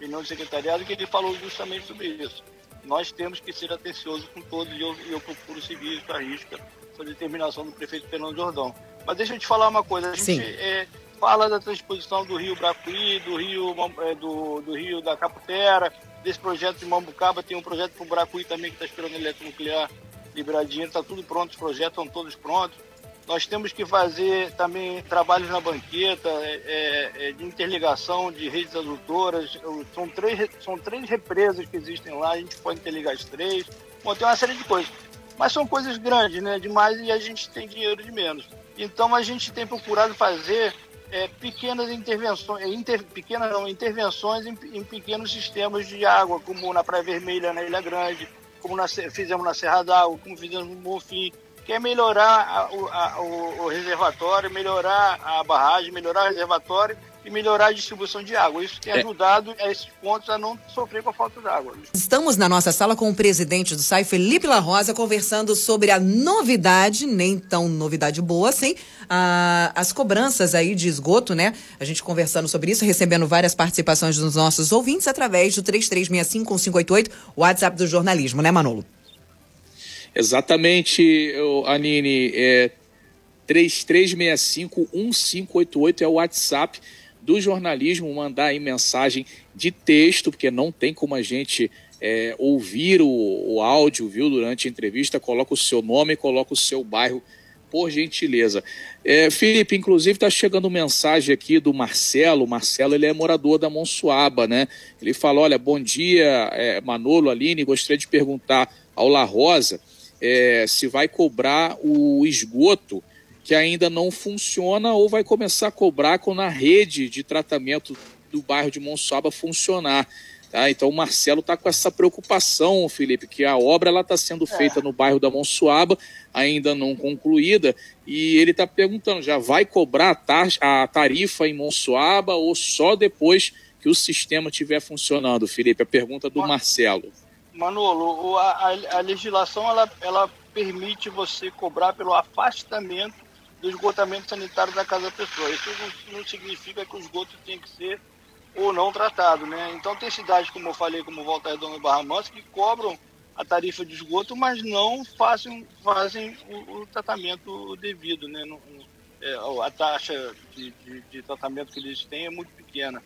reunião 0.00 0.22
do 0.22 0.26
secretariado, 0.26 0.84
que 0.84 0.94
ele 0.94 1.06
falou 1.06 1.36
justamente 1.36 1.86
sobre 1.86 2.08
isso. 2.08 2.42
Nós 2.84 3.12
temos 3.12 3.40
que 3.40 3.52
ser 3.52 3.72
atenciosos 3.72 4.28
com 4.34 4.40
todos 4.42 4.72
e 4.74 4.80
eu, 4.80 4.94
eu 5.10 5.20
procuro 5.20 5.60
seguir 5.62 5.98
isso 5.98 6.12
à 6.12 6.18
risca 6.18 6.58
essa 6.92 7.04
determinação 7.04 7.64
do 7.64 7.72
prefeito 7.72 8.08
Fernando 8.08 8.36
Jordão. 8.36 8.74
Mas 9.06 9.16
deixa 9.16 9.34
eu 9.34 9.38
te 9.38 9.46
falar 9.46 9.68
uma 9.68 9.82
coisa, 9.82 10.10
a 10.10 10.14
gente 10.14 10.40
é, 10.40 10.86
fala 11.18 11.48
da 11.48 11.58
transposição 11.58 12.24
do 12.24 12.36
rio 12.36 12.54
Bracuí, 12.54 13.18
do 13.20 13.36
rio, 13.36 13.74
é, 14.02 14.14
do, 14.14 14.60
do 14.60 14.76
rio 14.76 15.00
da 15.00 15.16
Caputera, 15.16 15.92
desse 16.22 16.38
projeto 16.38 16.78
de 16.78 16.86
Mambucaba, 16.86 17.42
tem 17.42 17.56
um 17.56 17.62
projeto 17.62 17.92
para 17.92 18.04
o 18.04 18.08
Bracuí 18.08 18.44
também 18.44 18.70
que 18.70 18.76
está 18.76 18.86
esperando 18.86 19.14
eletronuclear 19.14 19.90
liberadinho, 20.34 20.86
está 20.86 21.02
tudo 21.02 21.22
pronto, 21.22 21.50
os 21.50 21.56
projetos 21.56 21.98
estão 21.98 22.06
todos 22.06 22.34
prontos. 22.34 22.78
Nós 23.26 23.46
temos 23.46 23.72
que 23.72 23.86
fazer 23.86 24.52
também 24.52 25.02
trabalhos 25.02 25.48
na 25.48 25.60
banqueta, 25.60 26.28
é, 26.28 26.62
é, 26.64 27.28
é 27.28 27.32
de 27.32 27.44
interligação 27.44 28.32
de 28.32 28.48
redes 28.48 28.74
adutoras. 28.74 29.58
São 29.94 30.08
três, 30.08 30.50
são 30.60 30.76
três 30.76 31.08
represas 31.08 31.66
que 31.66 31.76
existem 31.76 32.14
lá, 32.14 32.32
a 32.32 32.38
gente 32.38 32.56
pode 32.56 32.80
interligar 32.80 33.14
as 33.14 33.24
três. 33.24 33.66
Bom, 34.02 34.14
tem 34.14 34.26
uma 34.26 34.36
série 34.36 34.54
de 34.54 34.64
coisas. 34.64 34.90
Mas 35.38 35.52
são 35.52 35.66
coisas 35.66 35.96
grandes, 35.98 36.42
né? 36.42 36.58
Demais 36.58 37.00
e 37.00 37.10
a 37.10 37.18
gente 37.18 37.48
tem 37.48 37.66
dinheiro 37.66 38.02
de 38.02 38.10
menos. 38.10 38.48
Então 38.76 39.14
a 39.14 39.22
gente 39.22 39.52
tem 39.52 39.66
procurado 39.66 40.14
fazer 40.14 40.74
é, 41.10 41.28
pequenas 41.28 41.90
intervenções, 41.90 42.64
é, 42.64 42.68
inter, 42.68 43.04
pequenas 43.04 43.52
não, 43.52 43.68
intervenções 43.68 44.46
em, 44.46 44.58
em, 44.72 44.82
pequenos 44.82 45.30
sistemas 45.30 45.86
de 45.86 46.04
água, 46.06 46.40
como 46.40 46.72
na 46.72 46.82
Praia 46.82 47.04
Vermelha, 47.04 47.52
na 47.52 47.62
Ilha 47.62 47.80
Grande, 47.82 48.26
como 48.60 48.74
na, 48.74 48.88
fizemos 48.88 49.44
na 49.44 49.52
Serra 49.52 49.82
d'Água, 49.82 50.18
como 50.18 50.36
fizemos 50.36 50.66
no 50.66 50.76
Bonfim, 50.76 51.30
que 51.64 51.72
é 51.72 51.78
melhorar 51.78 52.24
a, 52.24 52.60
a, 52.60 53.20
o, 53.20 53.64
o 53.64 53.68
reservatório, 53.68 54.50
melhorar 54.50 55.18
a 55.22 55.44
barragem, 55.44 55.92
melhorar 55.92 56.24
o 56.24 56.28
reservatório 56.28 56.96
e 57.24 57.30
melhorar 57.30 57.66
a 57.66 57.72
distribuição 57.72 58.22
de 58.22 58.34
água. 58.34 58.64
Isso 58.64 58.80
tem 58.80 58.92
é. 58.92 58.98
ajudado 58.98 59.54
esses 59.60 59.86
pontos 60.00 60.28
a 60.28 60.36
não 60.36 60.58
sofrer 60.68 61.02
com 61.02 61.10
a 61.10 61.12
falta 61.12 61.40
d'água. 61.40 61.74
Estamos 61.94 62.36
na 62.36 62.48
nossa 62.48 62.72
sala 62.72 62.96
com 62.96 63.08
o 63.08 63.14
presidente 63.14 63.76
do 63.76 63.82
SAI, 63.82 64.04
Felipe 64.04 64.46
La 64.46 64.58
Rosa, 64.58 64.92
conversando 64.92 65.54
sobre 65.54 65.90
a 65.90 66.00
novidade, 66.00 67.06
nem 67.06 67.38
tão 67.38 67.68
novidade 67.68 68.20
boa 68.20 68.48
assim, 68.48 68.74
a, 69.08 69.72
as 69.74 69.92
cobranças 69.92 70.54
aí 70.54 70.74
de 70.74 70.88
esgoto, 70.88 71.34
né? 71.34 71.54
A 71.78 71.84
gente 71.84 72.02
conversando 72.02 72.48
sobre 72.48 72.72
isso, 72.72 72.84
recebendo 72.84 73.26
várias 73.26 73.54
participações 73.54 74.16
dos 74.16 74.34
nossos 74.34 74.72
ouvintes 74.72 75.06
através 75.06 75.54
do 75.54 75.62
3365-1588, 75.62 77.10
WhatsApp 77.36 77.76
do 77.76 77.86
jornalismo, 77.86 78.42
né, 78.42 78.50
Manolo? 78.50 78.84
Exatamente, 80.14 81.34
Anine. 81.66 82.32
É, 82.34 82.70
3365-1588 83.48 86.02
é 86.02 86.06
o 86.06 86.12
WhatsApp 86.12 86.78
do 87.20 87.40
jornalismo 87.40 88.14
mandar 88.14 88.44
aí 88.46 88.60
mensagem 88.60 89.26
de 89.54 89.70
texto, 89.70 90.30
porque 90.30 90.50
não 90.50 90.72
tem 90.72 90.94
como 90.94 91.14
a 91.14 91.22
gente 91.22 91.70
é, 92.00 92.34
ouvir 92.38 93.00
o, 93.00 93.08
o 93.08 93.60
áudio, 93.60 94.08
viu, 94.08 94.28
durante 94.28 94.66
a 94.66 94.70
entrevista, 94.70 95.20
coloca 95.20 95.54
o 95.54 95.56
seu 95.56 95.80
nome, 95.82 96.16
coloca 96.16 96.52
o 96.52 96.56
seu 96.56 96.82
bairro, 96.82 97.22
por 97.70 97.88
gentileza. 97.90 98.64
É, 99.02 99.30
Felipe, 99.30 99.74
inclusive 99.74 100.16
está 100.16 100.28
chegando 100.28 100.68
mensagem 100.68 101.32
aqui 101.32 101.58
do 101.58 101.72
Marcelo. 101.72 102.46
Marcelo 102.46 102.94
ele 102.94 103.06
é 103.06 103.14
morador 103.14 103.58
da 103.58 103.70
Monsuaba, 103.70 104.46
né? 104.46 104.68
Ele 105.00 105.14
fala: 105.14 105.40
olha, 105.40 105.56
bom 105.56 105.80
dia, 105.80 106.50
é, 106.52 106.82
Manolo, 106.82 107.30
Aline, 107.30 107.64
gostaria 107.64 107.96
de 107.96 108.06
perguntar 108.06 108.70
ao 108.94 109.08
La 109.08 109.24
Rosa 109.24 109.80
é, 110.22 110.66
se 110.68 110.86
vai 110.86 111.08
cobrar 111.08 111.76
o 111.82 112.24
esgoto 112.24 113.02
que 113.42 113.56
ainda 113.56 113.90
não 113.90 114.08
funciona 114.08 114.94
ou 114.94 115.08
vai 115.08 115.24
começar 115.24 115.66
a 115.66 115.72
cobrar 115.72 116.20
quando 116.20 116.42
a 116.42 116.48
rede 116.48 117.08
de 117.08 117.24
tratamento 117.24 117.96
do 118.30 118.40
bairro 118.40 118.70
de 118.70 118.78
Monsuaba 118.78 119.32
funcionar. 119.32 120.08
Tá? 120.48 120.70
Então 120.70 120.88
o 120.88 120.92
Marcelo 120.92 121.40
está 121.40 121.56
com 121.56 121.68
essa 121.68 121.90
preocupação, 121.90 122.88
Felipe, 122.88 123.26
que 123.26 123.44
a 123.44 123.58
obra 123.58 123.90
está 124.00 124.16
sendo 124.16 124.46
feita 124.46 124.78
é. 124.78 124.82
no 124.82 124.92
bairro 124.92 125.18
da 125.18 125.28
Monsuaba, 125.28 125.98
ainda 126.32 126.72
não 126.72 126.94
concluída, 126.94 127.74
e 128.06 128.36
ele 128.36 128.52
está 128.52 128.66
perguntando, 128.66 129.22
já 129.22 129.38
vai 129.38 129.64
cobrar 129.64 130.10
a, 130.10 130.14
tar 130.14 130.48
a 130.60 130.86
tarifa 130.86 131.48
em 131.48 131.54
Monsuaba 131.54 132.34
ou 132.34 132.54
só 132.54 132.94
depois 132.94 133.52
que 133.80 133.88
o 133.88 133.94
sistema 133.94 134.50
estiver 134.50 134.80
funcionando, 134.80 135.48
Felipe? 135.48 135.82
A 135.82 135.86
pergunta 135.86 136.30
do 136.30 136.38
Marcelo. 136.40 137.10
Manolo, 137.52 138.38
a, 138.38 138.68
a, 138.96 139.00
legislação 139.00 139.68
ela, 139.68 139.90
ela 140.00 140.30
permite 140.54 141.10
você 141.10 141.50
cobrar 141.50 141.92
pelo 141.92 142.14
afastamento 142.14 143.16
do 143.60 143.68
esgotamento 143.68 144.30
sanitário 144.30 144.72
da 144.72 144.84
casa 144.84 145.04
da 145.04 145.10
pessoa. 145.10 145.50
Isso 145.50 145.70
não, 146.10 146.18
não 146.18 146.26
significa 146.26 146.84
que 146.84 146.96
o 146.96 146.98
esgoto 146.98 147.36
tem 147.44 147.58
que 147.58 147.68
ser 147.68 148.00
ou 148.54 148.72
não 148.72 148.92
tratado, 148.92 149.46
né? 149.46 149.72
Então 149.74 149.96
tem 149.96 150.10
cidades, 150.10 150.50
como 150.50 150.68
eu 150.68 150.74
falei, 150.74 151.02
como 151.02 151.24
Volta 151.24 151.50
Redonda 151.50 151.76
e 151.76 151.80
Barra 151.80 152.02
Mansa, 152.02 152.32
que 152.32 152.42
cobram 152.42 152.98
a 153.34 153.44
tarifa 153.44 153.84
de 153.84 153.94
esgoto, 153.94 154.36
mas 154.36 154.62
não 154.62 155.04
fazem, 155.04 155.66
fazem 155.82 156.36
o, 156.48 156.80
o 156.80 156.86
tratamento 156.86 157.76
devido, 157.76 158.28
né? 158.28 158.42
É, 159.22 159.34
a 159.64 159.70
taxa 159.70 160.34
de, 160.54 160.70
de, 160.70 161.00
de, 161.02 161.22
tratamento 161.22 161.72
que 161.72 161.78
eles 161.78 162.04
têm 162.04 162.26
é 162.26 162.30
muito 162.30 162.52
pequena. 162.52 163.02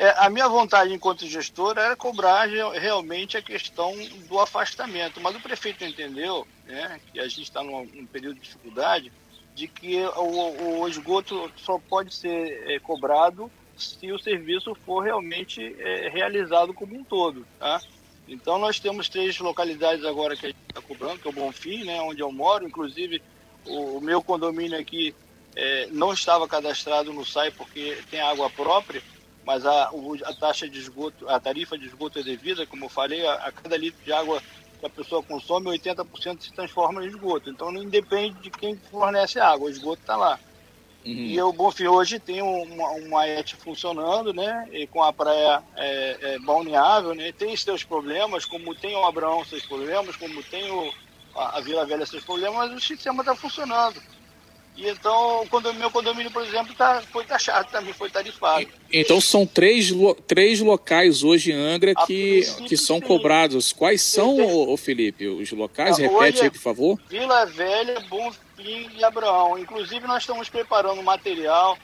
É, 0.00 0.14
a 0.16 0.30
minha 0.30 0.48
vontade 0.48 0.94
enquanto 0.94 1.26
gestor 1.26 1.76
era 1.76 1.96
cobrar 1.96 2.46
realmente 2.46 3.36
a 3.36 3.42
questão 3.42 3.92
do 4.28 4.38
afastamento, 4.38 5.20
mas 5.20 5.34
o 5.34 5.40
prefeito 5.40 5.84
entendeu 5.84 6.46
né, 6.66 7.00
que 7.12 7.18
a 7.18 7.26
gente 7.26 7.42
está 7.42 7.64
num, 7.64 7.84
num, 7.84 8.06
período 8.06 8.36
de 8.36 8.42
dificuldade, 8.42 9.12
de 9.56 9.66
que 9.66 10.00
o, 10.16 10.82
o 10.82 10.88
esgoto 10.88 11.50
só 11.56 11.80
pode 11.80 12.14
ser 12.14 12.70
é, 12.70 12.78
cobrado 12.78 13.50
se 13.76 14.12
o 14.12 14.20
serviço 14.20 14.72
for 14.86 15.00
realmente 15.00 15.74
é, 15.80 16.08
realizado 16.08 16.72
como 16.72 16.96
um 16.96 17.02
todo, 17.02 17.44
tá? 17.58 17.80
Então 18.28 18.56
nós 18.56 18.78
temos 18.78 19.08
três 19.08 19.36
localidades 19.40 20.04
agora 20.04 20.36
que 20.36 20.46
a 20.46 20.48
gente 20.50 20.60
está 20.68 20.80
cobrando, 20.80 21.18
que 21.18 21.26
é 21.26 21.30
o 21.30 21.34
Bonfim, 21.34 21.82
né, 21.82 22.00
onde 22.02 22.20
eu 22.20 22.30
moro, 22.30 22.64
inclusive 22.64 23.20
o, 23.66 23.98
o 23.98 24.00
meu 24.00 24.22
condomínio 24.22 24.78
aqui 24.78 25.12
é, 25.56 25.88
não 25.90 26.12
estava 26.12 26.46
cadastrado 26.46 27.12
no 27.12 27.24
SAI 27.24 27.50
porque 27.50 27.98
tem 28.08 28.20
água 28.20 28.48
própria, 28.48 29.02
mas 29.48 29.64
a, 29.64 29.90
a 30.26 30.34
taxa 30.34 30.68
de 30.68 30.78
esgoto, 30.78 31.26
a 31.26 31.40
tarifa 31.40 31.78
de 31.78 31.86
esgoto 31.86 32.18
é 32.18 32.22
devida, 32.22 32.66
como 32.66 32.84
eu 32.84 32.88
falei, 32.90 33.26
a, 33.26 33.32
a 33.46 33.50
cada 33.50 33.78
litro 33.78 33.98
de 34.04 34.12
água 34.12 34.42
que 34.78 34.84
a 34.84 34.90
pessoa 34.90 35.22
consome, 35.22 35.70
80% 35.70 36.42
se 36.42 36.52
transforma 36.52 37.02
em 37.02 37.08
esgoto. 37.08 37.48
Então 37.48 37.72
não 37.72 37.82
depende 37.86 38.38
de 38.42 38.50
quem 38.50 38.76
fornece 38.76 39.40
água, 39.40 39.66
o 39.66 39.70
esgoto 39.70 40.02
está 40.02 40.16
lá. 40.18 40.38
Uhum. 41.02 41.14
E 41.14 41.40
o 41.40 41.50
Bonfim 41.50 41.86
hoje 41.86 42.18
tem 42.18 42.42
uma, 42.42 42.90
uma 42.90 43.26
ET 43.26 43.50
funcionando, 43.54 44.34
né? 44.34 44.68
E 44.70 44.86
com 44.86 45.02
a 45.02 45.14
praia 45.14 45.62
é, 45.76 46.18
é, 46.20 46.38
balneável, 46.40 47.14
né? 47.14 47.32
Tem 47.32 47.56
seus 47.56 47.82
problemas, 47.82 48.44
como 48.44 48.74
tem 48.74 48.94
o 48.96 49.06
Abraão 49.06 49.46
seus 49.46 49.64
problemas, 49.64 50.14
como 50.16 50.42
tem 50.42 50.70
o, 50.70 50.92
a, 51.34 51.56
a 51.56 51.60
Vila 51.62 51.86
Velha 51.86 52.04
seus 52.04 52.22
problemas, 52.22 52.68
mas 52.68 52.72
o 52.76 52.86
sistema 52.86 53.22
está 53.22 53.34
funcionando. 53.34 53.98
E 54.78 54.88
então, 54.88 55.42
o 55.42 55.74
meu 55.74 55.90
condomínio, 55.90 56.30
por 56.30 56.40
exemplo, 56.44 56.72
tá, 56.72 57.02
foi 57.10 57.24
taxado 57.24 57.68
também, 57.68 57.92
foi 57.92 58.08
tarifado. 58.08 58.64
Então 58.92 59.20
são 59.20 59.44
três, 59.44 59.90
três 60.24 60.60
locais 60.60 61.24
hoje 61.24 61.50
em 61.50 61.56
Angra 61.56 61.92
que, 62.06 62.42
que 62.64 62.76
são 62.76 63.00
sim. 63.00 63.02
cobrados. 63.02 63.72
Quais 63.72 64.02
são, 64.02 64.38
ô, 64.38 64.76
Felipe, 64.76 65.26
os 65.26 65.50
locais? 65.50 65.98
Repete 65.98 66.42
aí, 66.42 66.50
por 66.50 66.60
favor. 66.60 67.00
Vila 67.08 67.44
Velha, 67.44 67.98
Bonfim 68.08 68.88
e 68.96 69.02
Abraão. 69.02 69.58
Inclusive, 69.58 70.06
nós 70.06 70.22
estamos 70.22 70.48
preparando 70.48 71.02
material 71.02 71.76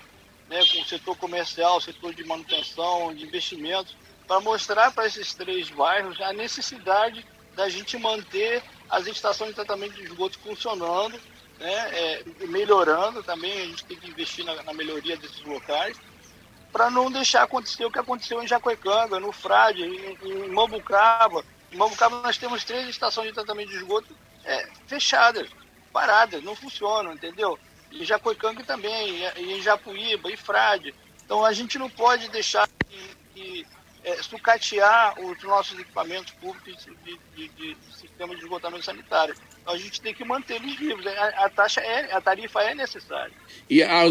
né, 0.49 0.61
com 0.73 0.81
o 0.81 0.85
setor 0.85 1.17
comercial, 1.17 1.81
setor 1.81 2.15
de 2.15 2.23
manutenção, 2.23 3.13
de 3.13 3.25
investimentos, 3.25 3.97
para 4.25 4.39
mostrar 4.39 4.93
para 4.93 5.09
esses 5.09 5.35
três 5.35 5.69
bairros 5.69 6.21
a 6.21 6.33
necessidade 6.33 7.27
da 7.57 7.69
gente 7.69 7.99
manter 7.99 8.63
as 8.89 9.09
estações 9.09 9.49
de 9.49 9.57
tratamento 9.57 9.95
de 9.95 10.05
esgoto 10.05 10.39
funcionando 10.39 11.19
né, 11.59 11.91
é, 11.93 12.25
melhorando 12.47 13.23
também, 13.23 13.53
a 13.53 13.67
gente 13.67 13.85
tem 13.85 13.99
que 13.99 14.11
investir 14.11 14.45
na, 14.45 14.63
na 14.63 14.73
melhoria 14.73 15.17
desses 15.17 15.43
locais, 15.45 15.97
para 16.73 16.91
não 16.91 17.11
deixar 17.11 17.45
acontecer 17.45 17.85
o 17.85 17.91
que 17.91 17.99
aconteceu 17.99 18.43
em 18.43 18.49
Jacuecanga, 18.49 19.21
no 19.21 19.31
Frade, 19.31 19.83
em, 19.83 20.19
em 20.23 20.49
Mambucaba. 20.49 21.45
Em 21.71 21.77
Mambucaba 21.77 22.21
nós 22.23 22.37
temos 22.37 22.65
três 22.65 22.89
estações 22.89 23.29
de 23.29 23.35
tratamento 23.35 23.71
de 23.71 23.77
esgoto 23.77 24.17
é, 24.45 24.69
fechadas, 24.87 25.49
paradas, 25.93 26.43
não 26.43 26.57
funcionam, 26.57 27.13
entendeu? 27.13 27.59
Em 27.93 28.05
Jacuecanga 28.05 28.65
também, 28.65 29.25
e 29.37 29.53
em 29.53 29.63
Japuíba, 29.63 30.31
e 30.31 30.37
Frade. 30.37 30.93
Então 31.25 31.45
a 31.45 31.53
gente 31.53 31.79
não 31.79 31.89
pode 31.89 32.29
deixar 32.29 32.69
que, 32.89 33.17
que 33.33 33.67
é, 34.05 34.23
sucatear 34.23 35.19
os 35.19 35.43
nossos 35.43 35.79
equipamentos 35.79 36.33
públicos 36.35 36.87
de, 37.05 37.19
de, 37.35 37.49
de, 37.49 37.77
sistema 37.99 38.35
de 38.37 38.43
esgotamento 38.43 38.85
sanitário. 38.85 39.35
Então, 39.63 39.73
a 39.73 39.79
gente 39.79 40.01
tem 40.01 40.13
que 40.13 40.25
manter 40.25 40.57
eles 40.57 40.77
vivos. 40.77 41.07
A, 41.07 41.47
a, 41.47 41.49
taxa 41.49 41.81
é, 41.81 42.13
a 42.13 42.21
tarifa 42.21 42.61
é 42.63 42.75
necessária. 42.75 43.33
E 43.69 43.83
a, 43.83 44.03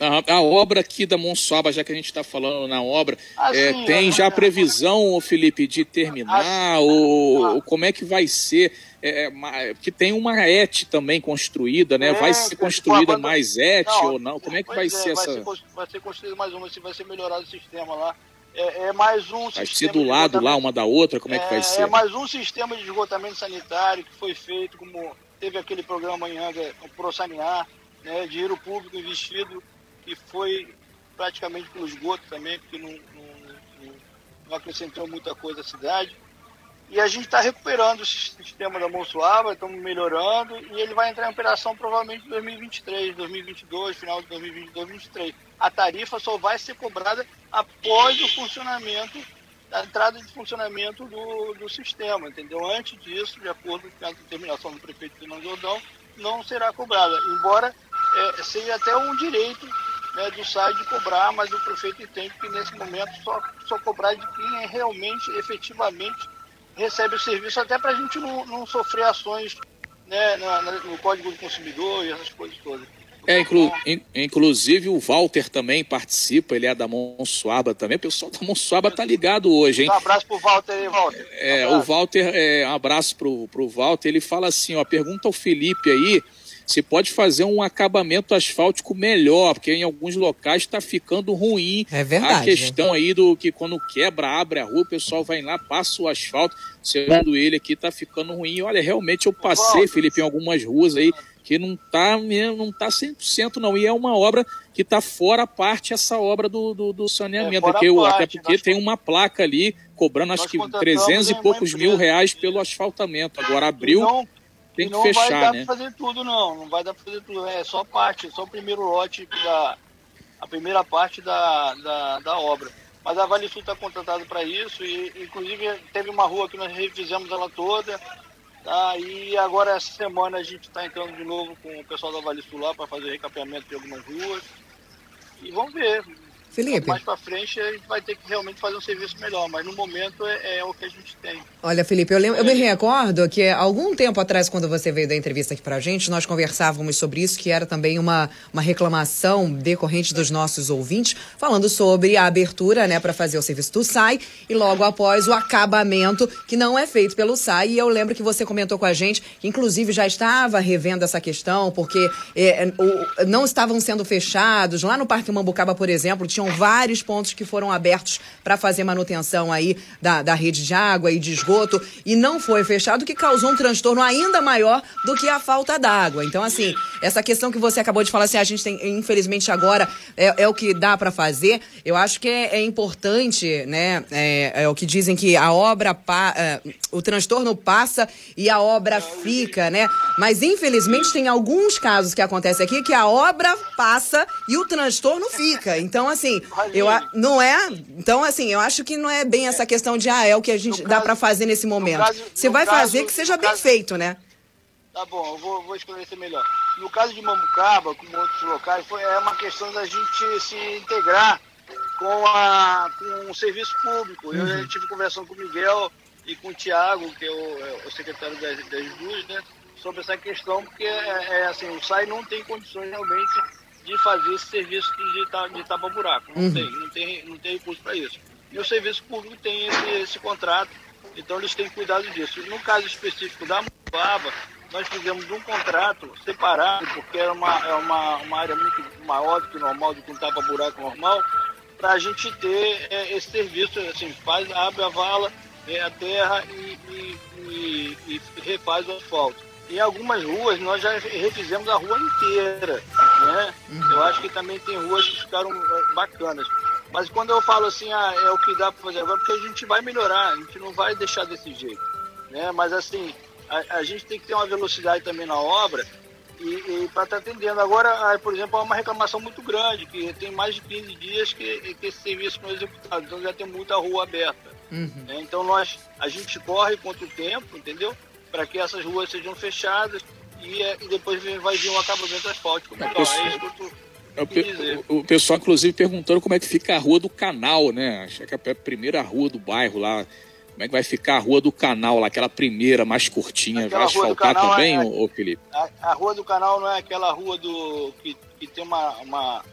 a, 0.00 0.34
a, 0.34 0.40
obra 0.42 0.80
aqui 0.80 1.06
da 1.06 1.16
Monsuaba, 1.16 1.70
já 1.70 1.84
que 1.84 1.92
a 1.92 1.94
gente 1.94 2.06
está 2.06 2.24
falando 2.24 2.66
na 2.66 2.82
obra, 2.82 3.16
ah, 3.36 3.54
é, 3.54 3.72
sim, 3.72 3.84
tem 3.84 4.10
já 4.10 4.28
previsão, 4.32 5.20
Felipe, 5.20 5.66
de 5.68 5.84
terminar? 5.84 6.44
Ah, 6.44 6.80
ou, 6.80 7.46
ah, 7.46 7.52
ou, 7.52 7.62
como 7.62 7.84
é 7.84 7.92
que 7.92 8.04
vai 8.04 8.26
ser? 8.26 8.72
É, 9.00 9.26
é 9.26 9.74
que 9.80 9.92
tem 9.92 10.12
uma 10.12 10.36
ET 10.46 10.84
também 10.90 11.20
construída, 11.20 11.96
né? 11.96 12.12
vai 12.12 12.30
é, 12.30 12.34
ser 12.34 12.56
construída 12.56 13.16
mais 13.16 13.56
ET 13.56 13.88
ou 14.02 14.18
não? 14.18 14.40
Como 14.40 14.56
é 14.56 14.62
que 14.62 14.74
vai 14.74 14.86
é, 14.86 14.90
ser 14.90 15.14
vai 15.14 15.24
essa? 15.24 15.32
Ser, 15.32 15.62
vai 15.74 15.86
ser 15.86 16.00
construída 16.00 16.36
mais 16.36 16.52
uma, 16.52 16.68
se 16.68 16.80
vai 16.80 16.92
ser 16.92 17.06
melhorado 17.06 17.44
o 17.44 17.46
sistema 17.46 17.94
lá 17.94 18.16
é, 18.54 18.88
é 18.88 18.92
mais 18.92 19.30
um 19.30 19.48
vai 19.50 19.66
ser 19.66 19.92
do 19.92 20.02
lado 20.02 20.40
lá 20.40 20.56
uma 20.56 20.72
da 20.72 20.84
outra, 20.84 21.20
como 21.20 21.34
é, 21.34 21.38
é, 21.38 21.40
que 21.40 21.48
vai 21.48 21.58
é, 21.58 21.62
ser? 21.62 21.82
É 21.82 21.86
mais 21.86 22.14
um 22.14 22.26
sistema 22.26 22.76
de 22.76 22.82
esgotamento 22.82 23.36
sanitário 23.36 24.04
que 24.04 24.14
foi 24.14 24.34
feito, 24.34 24.76
como 24.76 25.16
teve 25.38 25.58
aquele 25.58 25.82
programa 25.82 26.28
em 26.28 26.38
Anga, 26.38 26.74
o 26.82 26.88
ProSaniar, 26.88 27.66
né, 28.02 28.26
dinheiro 28.26 28.56
público 28.56 28.96
investido, 28.96 29.62
que 30.04 30.14
foi 30.14 30.74
praticamente 31.16 31.68
pelo 31.70 31.86
esgoto 31.86 32.22
também, 32.28 32.58
porque 32.58 32.78
não, 32.78 32.90
não, 32.90 33.92
não 34.48 34.56
acrescentou 34.56 35.06
muita 35.06 35.34
coisa 35.34 35.60
à 35.60 35.64
cidade. 35.64 36.16
E 36.90 36.98
a 36.98 37.06
gente 37.06 37.26
está 37.26 37.40
recuperando 37.40 38.00
o 38.00 38.06
sistema 38.06 38.80
da 38.80 38.88
Monsuaba, 38.88 39.52
estamos 39.52 39.80
melhorando, 39.80 40.56
e 40.56 40.80
ele 40.80 40.92
vai 40.92 41.08
entrar 41.08 41.28
em 41.28 41.32
operação 41.32 41.76
provavelmente 41.76 42.26
em 42.26 42.30
2023, 42.30 43.14
2022, 43.14 43.96
final 43.96 44.20
de 44.20 44.28
2022, 44.28 44.74
2023. 44.74 45.49
A 45.60 45.70
tarifa 45.70 46.18
só 46.18 46.38
vai 46.38 46.58
ser 46.58 46.74
cobrada 46.74 47.26
após 47.52 48.20
o 48.22 48.28
funcionamento, 48.34 49.22
a 49.70 49.84
entrada 49.84 50.18
de 50.18 50.32
funcionamento 50.32 51.04
do, 51.06 51.54
do 51.54 51.68
sistema, 51.68 52.28
entendeu? 52.28 52.64
Antes 52.64 52.98
disso, 53.00 53.38
de 53.38 53.48
acordo 53.48 53.90
com 53.90 54.06
a 54.06 54.12
determinação 54.12 54.72
do 54.72 54.80
prefeito 54.80 55.18
Fernando 55.18 55.42
Jordão, 55.42 55.80
não 56.16 56.42
será 56.42 56.72
cobrada, 56.72 57.16
embora 57.36 57.74
é, 58.16 58.42
seja 58.42 58.74
até 58.74 58.96
um 58.96 59.14
direito 59.16 59.66
né, 60.14 60.30
do 60.30 60.44
SAI 60.44 60.74
de 60.74 60.84
cobrar, 60.86 61.32
mas 61.32 61.52
o 61.52 61.60
prefeito 61.60 62.02
entende 62.02 62.34
que 62.40 62.48
nesse 62.48 62.74
momento 62.76 63.10
só, 63.22 63.40
só 63.66 63.78
cobrar 63.80 64.14
de 64.14 64.26
quem 64.34 64.62
é 64.62 64.66
realmente, 64.66 65.30
efetivamente, 65.38 66.28
recebe 66.74 67.14
o 67.14 67.20
serviço, 67.20 67.60
até 67.60 67.78
para 67.78 67.90
a 67.90 67.94
gente 67.94 68.18
não, 68.18 68.44
não, 68.46 68.66
sofrer 68.66 69.04
ações 69.04 69.56
né, 70.06 70.36
no 70.84 70.98
Código 70.98 71.30
do 71.30 71.38
Consumidor 71.38 72.04
e 72.04 72.12
essas 72.12 72.30
coisas 72.30 72.56
todas. 72.58 72.88
É, 73.26 73.40
inclu, 73.40 73.70
in, 73.86 74.00
inclusive 74.14 74.88
o 74.88 74.98
Walter 74.98 75.48
também 75.48 75.84
participa, 75.84 76.56
ele 76.56 76.66
é 76.66 76.74
da 76.74 76.88
Monsuaba 76.88 77.74
também. 77.74 77.96
O 77.96 78.00
pessoal 78.00 78.30
da 78.30 78.38
Monsuaba 78.46 78.90
tá 78.90 79.04
ligado 79.04 79.52
hoje, 79.52 79.82
hein? 79.82 79.90
Um 79.90 79.92
abraço 79.92 80.26
pro 80.26 80.38
Walter 80.38 80.72
aí, 80.72 80.88
Walter. 80.88 81.28
É, 81.32 81.68
um 81.68 81.78
o 81.78 81.82
Walter, 81.82 82.30
é, 82.34 82.66
um 82.66 82.74
abraço 82.74 83.16
pro, 83.16 83.48
pro 83.48 83.68
Walter, 83.68 84.08
ele 84.08 84.20
fala 84.20 84.48
assim, 84.48 84.74
ó, 84.74 84.84
pergunta 84.84 85.28
ao 85.28 85.32
Felipe 85.32 85.90
aí 85.90 86.22
você 86.70 86.82
pode 86.82 87.10
fazer 87.10 87.44
um 87.44 87.60
acabamento 87.60 88.34
asfáltico 88.34 88.94
melhor, 88.94 89.54
porque 89.54 89.72
em 89.72 89.82
alguns 89.82 90.14
locais 90.14 90.62
está 90.62 90.80
ficando 90.80 91.32
ruim. 91.34 91.84
É 91.90 92.04
verdade. 92.04 92.34
A 92.34 92.44
questão 92.44 92.92
aí 92.92 93.12
do 93.12 93.36
que 93.36 93.50
quando 93.50 93.78
quebra, 93.92 94.40
abre 94.40 94.60
a 94.60 94.64
rua, 94.64 94.82
o 94.82 94.88
pessoal 94.88 95.24
vai 95.24 95.42
lá, 95.42 95.58
passa 95.58 96.00
o 96.00 96.08
asfalto. 96.08 96.54
Segundo 96.82 97.36
ele 97.36 97.56
aqui, 97.56 97.72
está 97.72 97.90
ficando 97.90 98.34
ruim. 98.34 98.62
Olha, 98.62 98.80
realmente 98.80 99.26
eu 99.26 99.32
passei, 99.32 99.88
Felipe, 99.88 100.20
em 100.20 100.24
algumas 100.24 100.64
ruas 100.64 100.96
aí 100.96 101.12
que 101.42 101.58
não 101.58 101.74
está 101.74 102.16
não 102.16 102.70
tá 102.70 102.88
100% 102.88 103.56
não. 103.56 103.76
E 103.76 103.84
é 103.84 103.92
uma 103.92 104.16
obra 104.16 104.46
que 104.72 104.82
está 104.82 105.00
fora 105.00 105.42
a 105.42 105.46
parte 105.48 105.92
essa 105.92 106.18
obra 106.18 106.48
do, 106.48 106.74
do, 106.74 106.92
do 106.92 107.08
saneamento, 107.08 107.66
é, 107.68 107.72
porque, 107.72 107.92
parte, 107.92 108.14
até 108.14 108.26
porque 108.26 108.58
tem 108.58 108.78
uma 108.78 108.96
placa 108.96 109.42
ali 109.42 109.74
cobrando 109.96 110.32
acho 110.32 110.48
que 110.48 110.58
300 110.58 111.30
e 111.30 111.34
poucos 111.42 111.74
mil 111.74 111.96
reais 111.96 112.32
pelo 112.32 112.60
asfaltamento. 112.60 113.40
Agora 113.40 113.66
abriu, 113.66 114.00
não, 114.00 114.28
tem 114.76 114.88
que 114.88 115.02
fechar, 115.02 115.30
né? 115.30 115.30
Não 115.30 115.40
vai 115.40 115.40
dar 115.40 115.52
para 115.52 115.66
fazer 115.66 115.94
tudo 115.94 116.24
não, 116.24 116.56
não 116.56 116.68
vai 116.68 116.84
dar 116.84 116.94
para 116.94 117.04
fazer 117.04 117.20
tudo. 117.22 117.46
É 117.46 117.64
só 117.64 117.84
parte, 117.84 118.30
só 118.30 118.44
o 118.44 118.48
primeiro 118.48 118.82
lote 118.82 119.26
da 119.26 119.78
a 120.40 120.46
primeira 120.46 120.82
parte 120.82 121.20
da, 121.20 121.74
da, 121.74 122.20
da 122.20 122.38
obra. 122.38 122.70
Mas 123.04 123.18
a 123.18 123.26
Vale 123.26 123.48
Sul 123.48 123.60
está 123.60 123.76
contratada 123.76 124.24
para 124.24 124.42
isso 124.42 124.82
e 124.84 125.24
inclusive 125.24 125.78
teve 125.92 126.08
uma 126.08 126.24
rua 126.24 126.48
que 126.48 126.56
nós 126.56 126.72
refizemos 126.72 127.30
ela 127.30 127.48
toda 127.50 128.00
Tá, 128.62 128.98
e 128.98 129.36
agora 129.38 129.76
essa 129.76 129.90
semana 129.92 130.38
a 130.38 130.42
gente 130.42 130.68
está 130.68 130.84
entrando 130.84 131.16
de 131.16 131.24
novo 131.24 131.56
com 131.62 131.80
o 131.80 131.84
pessoal 131.84 132.12
da 132.12 132.20
Vale 132.20 132.42
Sul 132.42 132.60
lá 132.60 132.74
para 132.74 132.86
fazer 132.86 133.10
recapeamento 133.10 133.68
de 133.68 133.74
algumas 133.74 134.04
ruas. 134.04 134.42
E 135.42 135.50
vamos 135.50 135.72
ver. 135.72 136.04
Felipe. 136.50 136.88
Mais 136.88 137.02
para 137.02 137.16
frente 137.16 137.60
a 137.60 137.72
gente 137.72 137.86
vai 137.88 138.02
ter 138.02 138.16
que 138.16 138.28
realmente 138.28 138.60
fazer 138.60 138.76
um 138.76 138.80
serviço 138.80 139.16
melhor, 139.20 139.48
mas 139.48 139.64
no 139.64 139.72
momento 139.74 140.26
é, 140.26 140.58
é 140.58 140.64
o 140.64 140.74
que 140.74 140.84
a 140.84 140.88
gente 140.88 141.16
tem. 141.22 141.40
Olha, 141.62 141.84
Felipe, 141.84 142.12
eu, 142.12 142.18
lembro, 142.18 142.38
eu 142.38 142.44
me 142.44 142.54
recordo 142.54 143.28
que 143.28 143.48
algum 143.48 143.94
tempo 143.94 144.20
atrás, 144.20 144.48
quando 144.48 144.68
você 144.68 144.90
veio 144.90 145.06
da 145.06 145.14
entrevista 145.14 145.54
aqui 145.54 145.62
para 145.62 145.76
a 145.76 145.80
gente, 145.80 146.10
nós 146.10 146.26
conversávamos 146.26 146.96
sobre 146.96 147.20
isso, 147.20 147.38
que 147.38 147.50
era 147.50 147.64
também 147.64 147.98
uma, 147.98 148.28
uma 148.52 148.62
reclamação 148.62 149.52
decorrente 149.52 150.12
dos 150.12 150.30
nossos 150.30 150.70
ouvintes, 150.70 151.14
falando 151.38 151.68
sobre 151.68 152.16
a 152.16 152.26
abertura 152.26 152.86
né, 152.88 152.98
para 152.98 153.12
fazer 153.12 153.38
o 153.38 153.42
serviço 153.42 153.72
do 153.72 153.84
SAI 153.84 154.18
e 154.48 154.54
logo 154.54 154.82
após 154.82 155.28
o 155.28 155.32
acabamento, 155.32 156.26
que 156.48 156.56
não 156.56 156.78
é 156.78 156.86
feito 156.86 157.14
pelo 157.14 157.36
SAI. 157.36 157.70
E 157.70 157.78
eu 157.78 157.88
lembro 157.88 158.14
que 158.14 158.22
você 158.22 158.44
comentou 158.44 158.78
com 158.78 158.86
a 158.86 158.92
gente 158.92 159.22
que, 159.38 159.46
inclusive, 159.46 159.92
já 159.92 160.06
estava 160.06 160.58
revendo 160.58 161.04
essa 161.04 161.20
questão, 161.20 161.70
porque 161.70 161.98
é, 162.34 162.64
é 162.64 162.72
o, 162.78 163.26
não 163.26 163.44
estavam 163.44 163.80
sendo 163.80 164.04
fechados. 164.04 164.82
Lá 164.82 164.96
no 164.96 165.06
Parque 165.06 165.30
Mambucaba, 165.30 165.74
por 165.74 165.88
exemplo, 165.88 166.26
tinha 166.26 166.39
tinham 166.40 166.56
vários 166.56 167.02
pontos 167.02 167.34
que 167.34 167.44
foram 167.44 167.70
abertos 167.70 168.20
para 168.42 168.56
fazer 168.56 168.82
manutenção 168.82 169.52
aí 169.52 169.76
da, 170.00 170.22
da 170.22 170.34
rede 170.34 170.64
de 170.64 170.72
água 170.72 171.12
e 171.12 171.18
de 171.18 171.32
esgoto 171.32 171.80
e 172.04 172.16
não 172.16 172.40
foi 172.40 172.64
fechado, 172.64 173.04
que 173.04 173.14
causou 173.14 173.52
um 173.52 173.56
transtorno 173.56 174.00
ainda 174.00 174.40
maior 174.40 174.82
do 175.04 175.14
que 175.14 175.28
a 175.28 175.38
falta 175.38 175.78
d'água. 175.78 176.24
Então, 176.24 176.42
assim, 176.42 176.74
essa 177.02 177.22
questão 177.22 177.50
que 177.50 177.58
você 177.58 177.80
acabou 177.80 178.02
de 178.02 178.10
falar, 178.10 178.24
assim, 178.24 178.38
a 178.38 178.44
gente 178.44 178.62
tem, 178.62 178.98
infelizmente, 178.98 179.50
agora 179.50 179.88
é, 180.16 180.42
é 180.42 180.48
o 180.48 180.54
que 180.54 180.74
dá 180.74 180.96
para 180.96 181.10
fazer. 181.10 181.60
Eu 181.84 181.96
acho 181.96 182.20
que 182.20 182.28
é, 182.28 182.56
é 182.56 182.62
importante, 182.62 183.64
né? 183.66 184.04
É, 184.10 184.62
é, 184.62 184.68
o 184.68 184.74
que 184.74 184.86
dizem 184.86 185.16
que 185.16 185.36
a 185.36 185.52
obra, 185.52 185.94
pa, 185.94 186.34
é, 186.36 186.60
o 186.90 187.00
transtorno 187.00 187.56
passa 187.56 188.08
e 188.36 188.50
a 188.50 188.60
obra 188.60 189.00
fica, 189.00 189.70
né? 189.70 189.88
Mas, 190.18 190.42
infelizmente, 190.42 191.12
tem 191.12 191.28
alguns 191.28 191.78
casos 191.78 192.14
que 192.14 192.22
acontecem 192.22 192.64
aqui 192.64 192.82
que 192.82 192.92
a 192.92 193.06
obra 193.06 193.56
passa 193.76 194.26
e 194.48 194.56
o 194.56 194.66
transtorno 194.66 195.28
fica. 195.30 195.78
Então, 195.78 196.08
assim, 196.08 196.40
eu, 196.72 196.86
não 197.14 197.40
é. 197.40 197.68
Então, 197.96 198.22
assim, 198.22 198.52
eu 198.52 198.60
acho 198.60 198.84
que 198.84 198.96
não 198.96 199.08
é 199.08 199.24
bem 199.24 199.48
essa 199.48 199.64
questão 199.64 199.96
de, 199.96 200.08
ah, 200.08 200.26
é 200.26 200.36
o 200.36 200.42
que 200.42 200.50
a 200.50 200.58
gente 200.58 200.82
dá 200.82 201.00
para 201.00 201.16
fazer 201.16 201.46
nesse 201.46 201.66
momento. 201.66 202.04
Você 202.34 202.48
vai 202.48 202.66
caso, 202.66 202.78
fazer 202.78 203.04
que 203.04 203.12
seja 203.12 203.36
bem 203.36 203.50
caso, 203.50 203.62
feito, 203.62 203.96
né? 203.96 204.16
Tá 204.92 205.04
bom, 205.04 205.34
eu 205.34 205.38
vou, 205.38 205.62
vou 205.62 205.76
esclarecer 205.76 206.18
melhor. 206.18 206.44
No 206.78 206.90
caso 206.90 207.14
de 207.14 207.22
Mambucaba, 207.22 207.94
como 207.94 208.16
outros 208.16 208.42
locais, 208.42 208.86
foi, 208.86 209.02
é 209.02 209.18
uma 209.18 209.36
questão 209.36 209.72
da 209.72 209.84
gente 209.84 210.40
se 210.40 210.56
integrar 210.76 211.40
com, 211.98 212.26
a, 212.26 212.90
com 212.98 213.30
o 213.30 213.34
serviço 213.34 213.74
público. 213.82 214.28
Uhum. 214.28 214.48
Eu 214.48 214.64
estive 214.64 214.88
conversando 214.88 215.26
com 215.28 215.34
o 215.34 215.36
Miguel 215.36 215.92
e 216.26 216.34
com 216.36 216.48
o 216.48 216.54
Tiago, 216.54 217.14
que 217.14 217.24
é 217.24 217.30
o, 217.30 217.66
é 217.66 217.86
o 217.86 217.90
secretário 217.90 218.36
das, 218.40 218.58
das 218.68 219.00
luzes, 219.00 219.26
né? 219.28 219.40
Sobre 219.76 220.00
essa 220.00 220.16
questão, 220.16 220.62
porque 220.64 220.84
é, 220.84 221.40
é 221.40 221.46
assim, 221.46 221.68
o 221.68 221.82
SAI 221.82 222.06
não 222.06 222.22
tem 222.24 222.44
condições 222.44 222.90
realmente 222.90 223.42
de 223.84 223.96
fazer 224.02 224.34
esse 224.34 224.46
serviço 224.46 224.90
de, 224.96 225.24
de 225.54 225.64
tapar 225.64 225.90
buraco. 225.90 226.32
Não, 226.34 226.42
uhum. 226.42 226.52
tem, 226.52 226.70
não, 226.70 226.90
tem, 226.90 227.24
não 227.26 227.38
tem 227.38 227.52
recurso 227.52 227.80
para 227.82 227.94
isso. 227.94 228.18
E 228.52 228.58
o 228.58 228.64
serviço 228.64 229.02
público 229.04 229.36
tem 229.36 229.68
esse, 229.68 229.90
esse 230.02 230.18
contrato, 230.18 230.70
então 231.16 231.38
eles 231.38 231.54
têm 231.54 231.70
cuidado 231.70 232.08
disso. 232.10 232.42
No 232.48 232.58
caso 232.60 232.86
específico 232.86 233.46
da 233.46 233.62
Mubaba, 233.62 234.32
nós 234.72 234.86
fizemos 234.88 235.28
um 235.30 235.40
contrato 235.40 236.10
separado, 236.24 236.86
porque 236.94 237.18
era 237.18 237.32
uma, 237.32 237.66
é 237.66 237.74
uma, 237.74 238.16
uma 238.16 238.38
área 238.38 238.54
muito 238.54 238.84
maior 239.04 239.40
do 239.40 239.48
que 239.48 239.58
normal, 239.58 239.94
que 239.94 240.10
um 240.10 240.16
tapa-buraco 240.16 240.80
normal, 240.80 241.20
para 241.78 241.92
a 241.92 241.98
gente 241.98 242.30
ter 242.36 242.86
é, 242.90 243.16
esse 243.16 243.30
serviço, 243.30 243.80
assim, 243.80 244.12
faz, 244.24 244.50
abre 244.52 244.82
a 244.84 244.88
vala, 244.88 245.32
é, 245.66 245.80
a 245.80 245.90
terra 245.90 246.44
e, 246.50 246.78
e, 246.88 247.18
e, 247.38 247.98
e 248.06 248.40
refaz 248.42 248.86
o 248.88 248.92
asfalto. 248.92 249.50
Em 249.68 249.78
algumas 249.78 250.22
ruas 250.24 250.60
nós 250.60 250.82
já 250.82 250.98
refizemos 250.98 251.68
a 251.68 251.76
rua 251.76 251.98
inteira, 251.98 252.82
né? 253.20 253.54
Uhum. 253.68 253.92
Eu 253.92 254.02
acho 254.02 254.20
que 254.20 254.28
também 254.28 254.58
tem 254.60 254.76
ruas 254.76 255.08
que 255.08 255.20
ficaram 255.20 255.50
é, 255.50 255.94
bacanas. 255.94 256.46
Mas 256.92 257.08
quando 257.08 257.30
eu 257.30 257.40
falo 257.40 257.66
assim, 257.66 257.90
ah, 257.92 258.12
é 258.24 258.30
o 258.30 258.38
que 258.38 258.56
dá 258.56 258.72
para 258.72 258.82
fazer 258.82 258.98
agora, 258.98 259.18
porque 259.18 259.32
a 259.32 259.48
gente 259.48 259.64
vai 259.66 259.80
melhorar, 259.80 260.32
a 260.32 260.36
gente 260.36 260.58
não 260.58 260.72
vai 260.72 260.94
deixar 260.96 261.24
desse 261.24 261.54
jeito, 261.54 261.80
né? 262.30 262.50
Mas 262.50 262.72
assim, 262.72 263.14
a, 263.50 263.78
a 263.78 263.82
gente 263.82 264.06
tem 264.06 264.18
que 264.18 264.26
ter 264.26 264.34
uma 264.34 264.46
velocidade 264.46 265.04
também 265.04 265.26
na 265.26 265.38
obra 265.38 265.86
e, 266.38 266.44
e 266.44 266.88
para 266.94 267.04
estar 267.04 267.06
tá 267.06 267.16
atendendo. 267.18 267.60
Agora, 267.60 268.18
por 268.20 268.32
exemplo, 268.32 268.58
há 268.58 268.62
uma 268.62 268.76
reclamação 268.76 269.20
muito 269.20 269.42
grande, 269.42 269.84
que 269.86 270.12
tem 270.14 270.30
mais 270.30 270.54
de 270.54 270.60
15 270.62 270.94
dias 270.94 271.32
que, 271.32 271.74
que 271.74 271.86
esse 271.86 272.00
serviço 272.00 272.40
não 272.42 272.50
é 272.50 272.54
executado, 272.54 273.04
então 273.04 273.20
já 273.20 273.32
tem 273.32 273.46
muita 273.46 273.76
rua 273.76 274.04
aberta. 274.04 274.50
Uhum. 274.72 275.04
Né? 275.06 275.20
Então 275.20 275.44
nós, 275.44 275.78
a 275.98 276.08
gente 276.08 276.38
corre 276.40 276.76
contra 276.76 277.04
o 277.04 277.08
tempo, 277.08 277.56
entendeu? 277.56 277.94
para 278.30 278.46
que 278.46 278.58
essas 278.58 278.84
ruas 278.84 279.10
sejam 279.10 279.34
fechadas 279.34 280.02
e, 280.42 280.62
é, 280.62 280.76
e 280.80 280.88
depois 280.88 281.22
vai 281.42 281.56
vir 281.56 281.70
um 281.70 281.78
acabamento 281.78 282.28
asfáltico. 282.28 282.74
Então, 282.74 282.88
é 282.88 283.02
isso 283.02 283.40
que 283.40 283.46
eu 283.46 283.50
tô 283.50 283.70
o, 284.88 284.98
o, 284.98 285.04
pessoal, 285.04 285.38
inclusive, 285.38 285.72
perguntando 285.72 286.20
como 286.20 286.34
é 286.34 286.40
que 286.40 286.46
fica 286.46 286.74
a 286.74 286.78
rua 286.78 286.98
do 286.98 287.08
canal, 287.08 287.72
né? 287.72 288.04
Acho 288.04 288.26
que 288.26 288.34
é 288.34 288.50
a 288.50 288.54
primeira 288.54 289.00
rua 289.02 289.30
do 289.30 289.38
bairro 289.38 289.78
lá. 289.78 290.04
Como 290.52 290.62
é 290.62 290.66
que 290.66 290.72
vai 290.72 290.82
ficar 290.82 291.16
a 291.16 291.18
rua 291.18 291.40
do 291.40 291.50
canal 291.50 291.98
lá, 291.98 292.06
aquela 292.06 292.28
primeira 292.28 292.84
mais 292.84 293.08
curtinha? 293.08 293.66
Aquela 293.66 293.86
vai 293.86 293.86
asfaltar 293.86 294.34
também, 294.34 294.76
é, 294.76 294.84
ô, 294.84 295.08
Felipe? 295.08 295.42
A, 295.52 295.68
a, 295.82 295.94
rua 295.94 296.14
do 296.14 296.24
canal 296.24 296.60
não 296.60 296.70
é 296.70 296.78
aquela 296.78 297.12
rua 297.12 297.38
do 297.38 297.92
que, 298.02 298.16
que 298.38 298.46
tem 298.46 298.62
uma, 298.62 298.96
uma. 298.98 299.44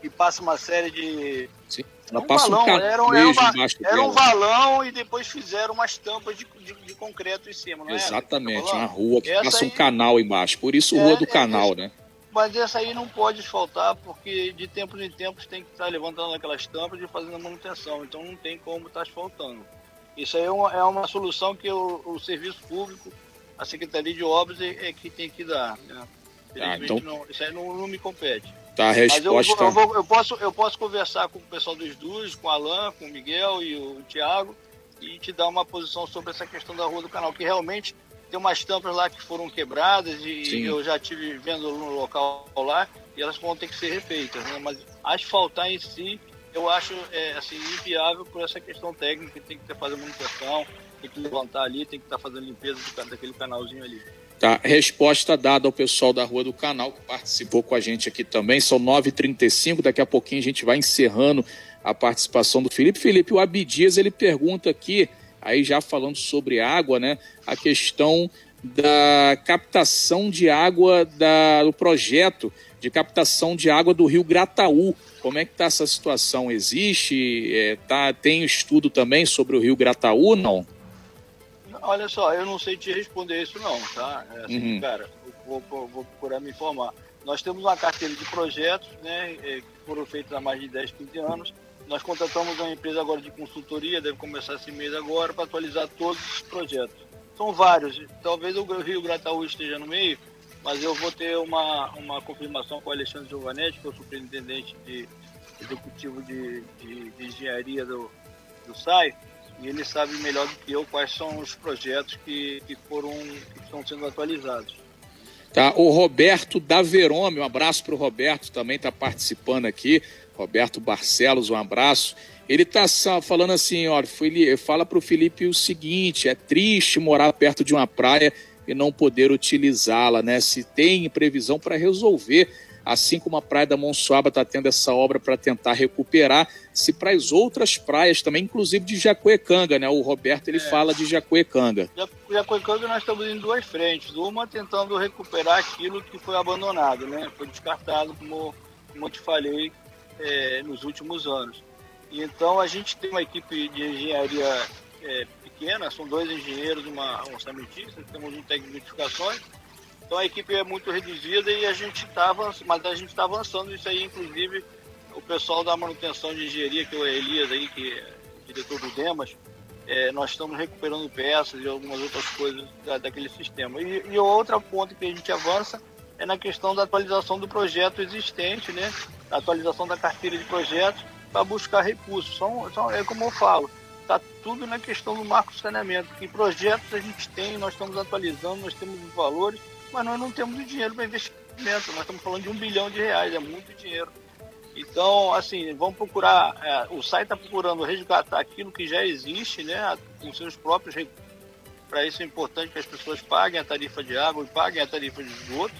que 0.00 0.10
passa 0.10 0.42
uma 0.42 0.56
série 0.56 0.90
de. 0.90 1.48
Sim. 1.68 1.84
Ela 2.10 2.20
um 2.20 2.26
passa 2.26 2.48
valão, 2.48 2.66
um 2.66 2.68
era, 2.68 2.86
era, 2.86 3.02
uma, 3.02 3.66
era 3.84 4.02
um 4.02 4.10
valão 4.10 4.84
e 4.84 4.92
depois 4.92 5.26
fizeram 5.26 5.72
umas 5.72 5.96
tampas 5.96 6.36
de, 6.36 6.46
de, 6.60 6.74
de 6.74 6.94
concreto 6.94 7.48
em 7.48 7.52
cima, 7.52 7.84
não 7.84 7.94
Exatamente, 7.94 8.70
uma 8.72 8.84
rua 8.84 9.22
que 9.22 9.30
essa 9.30 9.44
passa 9.44 9.64
aí, 9.64 9.70
um 9.70 9.70
canal 9.70 10.20
embaixo, 10.20 10.58
por 10.58 10.74
isso 10.74 10.96
é, 10.96 11.02
rua 11.02 11.16
do 11.16 11.24
é, 11.24 11.26
canal, 11.26 11.72
é, 11.72 11.76
né? 11.76 11.92
Mas 12.30 12.54
essa 12.56 12.80
aí 12.80 12.92
não 12.92 13.08
pode 13.08 13.42
faltar, 13.42 13.94
porque 13.96 14.52
de 14.52 14.66
tempos 14.66 15.00
em 15.00 15.10
tempos 15.10 15.46
tem 15.46 15.62
que 15.62 15.70
estar 15.70 15.86
levantando 15.86 16.34
aquelas 16.34 16.66
tampas 16.66 17.00
e 17.00 17.06
fazendo 17.06 17.38
manutenção, 17.38 18.04
então 18.04 18.22
não 18.22 18.36
tem 18.36 18.58
como 18.58 18.88
estar 18.88 19.02
asfaltando. 19.02 19.64
Isso 20.16 20.36
aí 20.36 20.44
é 20.44 20.50
uma, 20.50 20.72
é 20.72 20.82
uma 20.84 21.08
solução 21.08 21.54
que 21.56 21.70
o, 21.70 22.00
o, 22.04 22.20
serviço 22.20 22.60
público, 22.68 23.12
a 23.58 23.64
Secretaria 23.64 24.14
de 24.14 24.22
Obras 24.22 24.60
é, 24.60 24.88
é 24.88 24.92
que 24.92 25.10
tem 25.10 25.28
que 25.28 25.44
dar. 25.44 25.76
Né? 25.78 26.08
Ah, 26.60 26.76
então... 26.76 27.00
Não, 27.00 27.26
isso 27.28 27.42
aí 27.42 27.52
não, 27.52 27.74
não 27.74 27.86
me 27.86 27.98
compete. 27.98 28.52
Tá, 28.76 28.88
a 28.88 28.92
resposta. 28.92 29.30
Mas 29.30 29.46
eu, 29.46 29.66
eu, 29.66 29.72
vou, 29.72 29.94
eu, 29.94 30.04
posso, 30.04 30.34
eu 30.36 30.52
posso 30.52 30.78
conversar 30.78 31.28
com 31.28 31.38
o 31.38 31.42
pessoal 31.42 31.76
dos 31.76 31.94
Duz, 31.96 32.34
com 32.34 32.48
o 32.48 32.50
Alan, 32.50 32.92
com 32.92 33.06
o 33.06 33.10
Miguel 33.10 33.62
e 33.62 33.76
o 33.76 34.02
Thiago, 34.08 34.54
e 35.00 35.18
te 35.18 35.32
dar 35.32 35.48
uma 35.48 35.64
posição 35.64 36.06
sobre 36.06 36.30
essa 36.30 36.46
questão 36.46 36.74
da 36.74 36.84
rua 36.84 37.02
do 37.02 37.08
canal, 37.08 37.32
que 37.32 37.44
realmente 37.44 37.94
tem 38.30 38.38
umas 38.38 38.64
tampas 38.64 38.94
lá 38.94 39.08
que 39.08 39.22
foram 39.22 39.48
quebradas 39.48 40.20
e 40.24 40.44
Sim. 40.44 40.62
eu 40.62 40.82
já 40.82 40.98
tive 40.98 41.38
vendo 41.38 41.70
no 41.70 41.90
local 41.90 42.48
lá 42.56 42.88
e 43.16 43.22
elas 43.22 43.36
vão 43.36 43.56
ter 43.56 43.68
que 43.68 43.76
ser 43.76 43.92
refeitas, 43.92 44.42
né? 44.44 44.58
Mas 44.58 44.78
asfaltar 45.04 45.70
em 45.70 45.78
si, 45.78 46.20
eu 46.54 46.70
acho 46.70 46.94
é, 47.12 47.32
assim, 47.32 47.56
inviável 47.56 48.24
por 48.24 48.42
essa 48.42 48.60
questão 48.60 48.94
técnica, 48.94 49.40
tem 49.40 49.58
que 49.58 49.64
ter 49.64 49.76
fazer 49.76 49.96
manutenção, 49.96 50.64
tem 51.00 51.10
que 51.10 51.20
levantar 51.20 51.64
ali, 51.64 51.84
tem 51.84 51.98
que 51.98 52.06
estar 52.06 52.16
tá 52.16 52.22
fazendo 52.22 52.44
limpeza 52.44 52.78
daquele 53.08 53.32
canalzinho 53.32 53.82
ali. 53.82 54.00
Tá? 54.38 54.60
Resposta 54.62 55.36
dada 55.36 55.66
ao 55.66 55.72
pessoal 55.72 56.12
da 56.12 56.24
Rua 56.24 56.44
do 56.44 56.52
Canal, 56.52 56.92
que 56.92 57.00
participou 57.02 57.62
com 57.62 57.74
a 57.74 57.80
gente 57.80 58.08
aqui 58.08 58.22
também. 58.22 58.60
São 58.60 58.78
9h35, 58.78 59.82
daqui 59.82 60.00
a 60.00 60.06
pouquinho 60.06 60.40
a 60.40 60.44
gente 60.44 60.64
vai 60.64 60.76
encerrando 60.76 61.44
a 61.82 61.92
participação 61.92 62.62
do 62.62 62.72
Felipe. 62.72 62.98
Felipe, 62.98 63.34
o 63.34 63.38
Abidias, 63.38 63.96
ele 63.96 64.10
pergunta 64.10 64.70
aqui, 64.70 65.08
aí 65.40 65.62
já 65.62 65.80
falando 65.80 66.16
sobre 66.16 66.60
água, 66.60 66.98
né? 66.98 67.18
A 67.46 67.56
questão 67.56 68.30
da 68.62 69.36
captação 69.44 70.30
de 70.30 70.48
água 70.48 71.04
da, 71.04 71.62
do 71.64 71.72
projeto 71.72 72.52
de 72.84 72.90
captação 72.90 73.56
de 73.56 73.70
água 73.70 73.94
do 73.94 74.04
Rio 74.04 74.22
Grataú. 74.22 74.94
Como 75.22 75.38
é 75.38 75.44
que 75.46 75.52
está 75.52 75.64
essa 75.64 75.86
situação? 75.86 76.52
Existe? 76.52 77.50
É, 77.56 77.76
tá, 77.88 78.12
tem 78.12 78.44
estudo 78.44 78.90
também 78.90 79.24
sobre 79.24 79.56
o 79.56 79.60
Rio 79.60 79.74
Grataú, 79.74 80.36
não? 80.36 80.66
Olha 81.80 82.08
só, 82.08 82.34
eu 82.34 82.44
não 82.44 82.58
sei 82.58 82.76
te 82.76 82.92
responder 82.92 83.42
isso 83.42 83.58
não, 83.58 83.80
tá? 83.94 84.24
É 84.34 84.44
assim, 84.44 84.74
uhum. 84.74 84.80
Cara, 84.80 85.08
vou, 85.46 85.62
vou, 85.70 85.88
vou, 85.88 86.04
procurar 86.04 86.40
me 86.40 86.50
informar. 86.50 86.92
Nós 87.24 87.40
temos 87.40 87.62
uma 87.62 87.76
carteira 87.76 88.14
de 88.14 88.24
projetos, 88.26 88.88
né, 89.02 89.36
é, 89.42 89.60
que 89.60 89.66
foram 89.86 90.04
feitos 90.04 90.32
há 90.34 90.40
mais 90.40 90.60
de 90.60 90.68
10, 90.68 90.90
15 90.92 91.18
anos. 91.20 91.54
Nós 91.86 92.02
contratamos 92.02 92.58
uma 92.58 92.70
empresa 92.70 93.00
agora 93.00 93.20
de 93.20 93.30
consultoria, 93.30 94.00
deve 94.00 94.16
começar 94.18 94.54
esse 94.54 94.70
mês 94.70 94.94
agora, 94.94 95.32
para 95.32 95.44
atualizar 95.44 95.88
todos 95.96 96.22
os 96.34 96.42
projetos. 96.42 96.96
São 97.36 97.52
vários, 97.52 98.00
talvez 98.22 98.56
o 98.56 98.64
Rio 98.64 99.02
Grataú 99.02 99.44
esteja 99.44 99.78
no 99.78 99.86
meio, 99.86 100.18
mas 100.64 100.82
eu 100.82 100.94
vou 100.94 101.12
ter 101.12 101.36
uma, 101.36 101.90
uma 101.90 102.22
confirmação 102.22 102.80
com 102.80 102.88
o 102.88 102.92
Alexandre 102.92 103.28
Giovanetti, 103.28 103.78
que 103.78 103.86
é 103.86 103.90
o 103.90 103.94
superintendente 103.94 104.74
de, 104.86 105.06
executivo 105.60 106.22
de, 106.22 106.62
de, 106.80 107.10
de 107.10 107.24
engenharia 107.24 107.84
do, 107.84 108.10
do 108.66 108.74
SAI, 108.74 109.14
e 109.60 109.68
ele 109.68 109.84
sabe 109.84 110.14
melhor 110.18 110.48
do 110.48 110.54
que 110.56 110.72
eu 110.72 110.84
quais 110.86 111.12
são 111.12 111.38
os 111.38 111.54
projetos 111.54 112.18
que, 112.24 112.62
que 112.66 112.76
foram 112.88 113.12
que 113.12 113.60
estão 113.62 113.86
sendo 113.86 114.06
atualizados. 114.06 114.74
Tá, 115.52 115.72
o 115.76 115.90
Roberto 115.90 116.58
da 116.58 116.82
Verome, 116.82 117.38
um 117.38 117.44
abraço 117.44 117.84
para 117.84 117.94
o 117.94 117.98
Roberto, 117.98 118.50
também 118.50 118.76
está 118.76 118.90
participando 118.90 119.66
aqui. 119.66 120.02
Roberto 120.34 120.80
Barcelos, 120.80 121.48
um 121.48 121.54
abraço. 121.54 122.16
Ele 122.48 122.64
está 122.64 122.86
falando 123.22 123.52
assim, 123.52 123.86
ó, 123.86 124.02
fala 124.58 124.84
para 124.84 124.98
o 124.98 125.00
Felipe 125.00 125.46
o 125.46 125.54
seguinte: 125.54 126.28
é 126.28 126.34
triste 126.34 126.98
morar 126.98 127.32
perto 127.32 127.62
de 127.62 127.72
uma 127.72 127.86
praia 127.86 128.32
e 128.66 128.74
não 128.74 128.92
poder 128.92 129.30
utilizá-la, 129.30 130.22
né? 130.22 130.40
Se 130.40 130.64
tem 130.64 131.08
previsão 131.08 131.58
para 131.58 131.76
resolver 131.76 132.48
assim 132.84 133.18
como 133.18 133.36
a 133.36 133.42
Praia 133.42 133.66
da 133.66 133.76
Monsuaba 133.76 134.28
está 134.28 134.44
tendo 134.44 134.66
essa 134.66 134.92
obra 134.92 135.18
para 135.18 135.36
tentar 135.36 135.72
recuperar, 135.72 136.46
se 136.72 136.92
para 136.92 137.12
as 137.12 137.32
outras 137.32 137.78
praias 137.78 138.20
também, 138.20 138.44
inclusive 138.44 138.84
de 138.84 138.96
Jacuecanga, 138.96 139.78
né? 139.78 139.88
O 139.88 140.02
Roberto 140.02 140.48
ele 140.48 140.58
é. 140.58 140.60
fala 140.60 140.92
de 140.92 141.06
Jacuecanga. 141.06 141.88
Jacuecanga 142.28 142.86
nós 142.86 142.98
estamos 142.98 143.26
em 143.26 143.38
duas 143.38 143.64
frentes, 143.64 144.14
uma 144.14 144.46
tentando 144.46 144.96
recuperar 144.96 145.58
aquilo 145.58 146.02
que 146.02 146.18
foi 146.18 146.36
abandonado, 146.36 147.06
né? 147.06 147.30
Foi 147.36 147.46
descartado, 147.46 148.14
como, 148.14 148.54
como 148.92 149.06
eu 149.06 149.10
te 149.10 149.20
falei, 149.20 149.72
é, 150.18 150.62
nos 150.62 150.84
últimos 150.84 151.26
anos. 151.26 151.62
E 152.10 152.22
então 152.22 152.60
a 152.60 152.66
gente 152.66 152.96
tem 152.96 153.10
uma 153.10 153.22
equipe 153.22 153.68
de 153.68 153.82
engenharia 153.82 154.62
é, 155.02 155.26
pequena, 155.58 155.90
são 155.90 156.06
dois 156.06 156.30
engenheiros, 156.30 156.86
uma 156.86 157.22
orçamentista, 157.32 158.02
temos 158.12 158.34
um 158.34 158.42
técnico 158.42 158.72
de 158.72 158.78
edificações, 158.78 159.40
então 160.04 160.18
a 160.18 160.24
equipe 160.24 160.54
é 160.54 160.62
muito 160.62 160.90
reduzida 160.90 161.50
e 161.50 161.64
a 161.66 161.72
gente 161.72 162.04
está 162.04 162.34
mas 162.66 162.84
a 162.84 162.94
gente 162.94 163.08
está 163.08 163.24
avançando 163.24 163.74
isso 163.74 163.88
aí, 163.88 164.04
inclusive 164.04 164.64
o 165.14 165.22
pessoal 165.22 165.62
da 165.62 165.76
manutenção 165.76 166.34
de 166.34 166.46
engenharia, 166.46 166.84
que 166.84 166.94
é 166.94 166.98
o 166.98 167.06
Elias 167.06 167.50
aí, 167.50 167.68
que 167.68 167.92
é 167.92 168.14
diretor 168.46 168.80
do 168.80 168.90
Demas, 168.90 169.36
é, 169.86 170.10
nós 170.12 170.30
estamos 170.30 170.56
recuperando 170.58 171.08
peças 171.10 171.60
e 171.60 171.68
algumas 171.68 172.00
outras 172.00 172.26
coisas 172.30 172.64
da, 172.84 172.98
daquele 172.98 173.28
sistema. 173.28 173.80
E, 173.80 174.02
e 174.10 174.18
outro 174.18 174.60
ponto 174.60 174.94
que 174.94 175.04
a 175.04 175.08
gente 175.08 175.30
avança 175.30 175.80
é 176.18 176.26
na 176.26 176.38
questão 176.38 176.74
da 176.74 176.84
atualização 176.84 177.38
do 177.38 177.46
projeto 177.46 178.00
existente, 178.00 178.72
né? 178.72 178.92
A 179.30 179.38
atualização 179.38 179.86
da 179.86 179.96
carteira 179.96 180.38
de 180.38 180.44
projetos 180.44 181.04
para 181.32 181.44
buscar 181.44 181.82
recursos. 181.82 182.36
São, 182.36 182.72
são, 182.72 182.90
é 182.90 183.04
como 183.04 183.24
eu 183.24 183.30
falo, 183.30 183.70
tudo 184.44 184.66
na 184.66 184.78
questão 184.78 185.16
do 185.16 185.24
marco 185.24 185.52
de 185.52 185.58
saneamento. 185.58 186.14
Que 186.16 186.28
projetos 186.28 186.92
a 186.92 187.00
gente 187.00 187.28
tem, 187.30 187.56
nós 187.56 187.72
estamos 187.72 187.96
atualizando, 187.96 188.56
nós 188.56 188.74
temos 188.74 189.02
os 189.02 189.14
valores, 189.14 189.58
mas 189.90 190.04
nós 190.04 190.20
não 190.20 190.30
temos 190.30 190.60
o 190.60 190.64
dinheiro 190.64 190.94
para 190.94 191.06
investimento. 191.06 191.42
Nós 191.64 192.00
estamos 192.00 192.22
falando 192.22 192.42
de 192.42 192.50
um 192.50 192.54
bilhão 192.54 192.90
de 192.90 192.98
reais, 192.98 193.34
é 193.34 193.38
muito 193.38 193.72
dinheiro. 193.74 194.12
Então, 194.76 195.32
assim, 195.32 195.72
vamos 195.74 195.96
procurar, 195.96 196.54
é, 196.62 196.94
o 196.94 197.00
site 197.00 197.24
está 197.24 197.36
procurando 197.36 197.82
resgatar 197.84 198.40
aquilo 198.40 198.70
que 198.70 198.86
já 198.86 199.04
existe, 199.04 199.62
né, 199.62 199.96
com 200.20 200.32
seus 200.32 200.56
próprios 200.56 200.94
recursos. 200.94 201.24
Para 201.88 202.04
isso 202.04 202.22
é 202.22 202.26
importante 202.26 202.72
que 202.72 202.78
as 202.78 202.86
pessoas 202.86 203.22
paguem 203.22 203.60
a 203.60 203.64
tarifa 203.64 204.02
de 204.02 204.18
água 204.18 204.44
e 204.44 204.48
paguem 204.48 204.82
a 204.82 204.86
tarifa 204.86 205.22
de 205.22 205.30
esgoto 205.30 205.74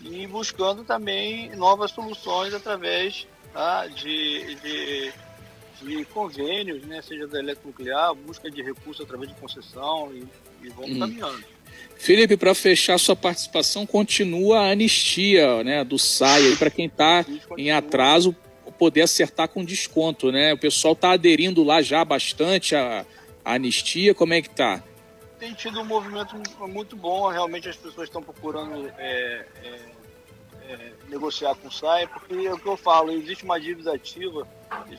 e 0.00 0.26
buscando 0.26 0.84
também 0.84 1.50
novas 1.56 1.90
soluções 1.90 2.54
através 2.54 3.26
tá, 3.52 3.88
de, 3.88 4.54
de, 4.56 5.12
de, 5.82 6.04
convênios, 6.06 6.82
né, 6.84 7.02
seja 7.02 7.26
da 7.26 7.38
eletronuclear, 7.38 8.14
busca 8.14 8.50
de 8.50 8.62
recursos 8.62 9.04
através 9.04 9.30
de 9.32 9.40
concessão 9.40 10.12
e, 10.12 10.24
e 10.66 10.68
vamos 10.70 10.90
hum. 10.90 10.98
caminhando. 11.00 11.44
Felipe, 11.96 12.36
para 12.36 12.54
fechar 12.54 12.98
sua 12.98 13.14
participação, 13.14 13.86
continua 13.86 14.60
a 14.60 14.70
anistia 14.70 15.62
né, 15.62 15.84
do 15.84 15.98
SAI 15.98 16.56
para 16.56 16.70
quem 16.70 16.86
está 16.86 17.24
em 17.56 17.70
atraso 17.70 18.34
poder 18.80 19.02
acertar 19.02 19.46
com 19.46 19.62
desconto, 19.62 20.32
né? 20.32 20.54
O 20.54 20.58
pessoal 20.58 20.94
está 20.94 21.10
aderindo 21.10 21.62
lá 21.62 21.82
já 21.82 22.02
bastante 22.02 22.74
à, 22.74 23.04
anistia, 23.44 24.14
como 24.14 24.32
é 24.32 24.40
que 24.40 24.48
está? 24.48 24.82
Tem 25.38 25.52
tido 25.52 25.80
um 25.80 25.84
movimento 25.84 26.34
muito 26.66 26.96
bom, 26.96 27.28
realmente 27.28 27.68
as 27.68 27.76
pessoas 27.76 28.08
estão 28.08 28.22
procurando 28.22 28.90
é, 28.96 29.46
é, 29.62 29.80
é, 30.66 30.92
negociar 31.10 31.54
com 31.56 31.68
o 31.68 31.70
SAI, 31.70 32.06
porque 32.06 32.34
é 32.34 32.54
o 32.54 32.58
que 32.58 32.66
eu 32.66 32.76
falo, 32.76 33.12
existe 33.12 33.44
uma 33.44 33.60
dívida 33.60 33.92
ativa 33.92 34.48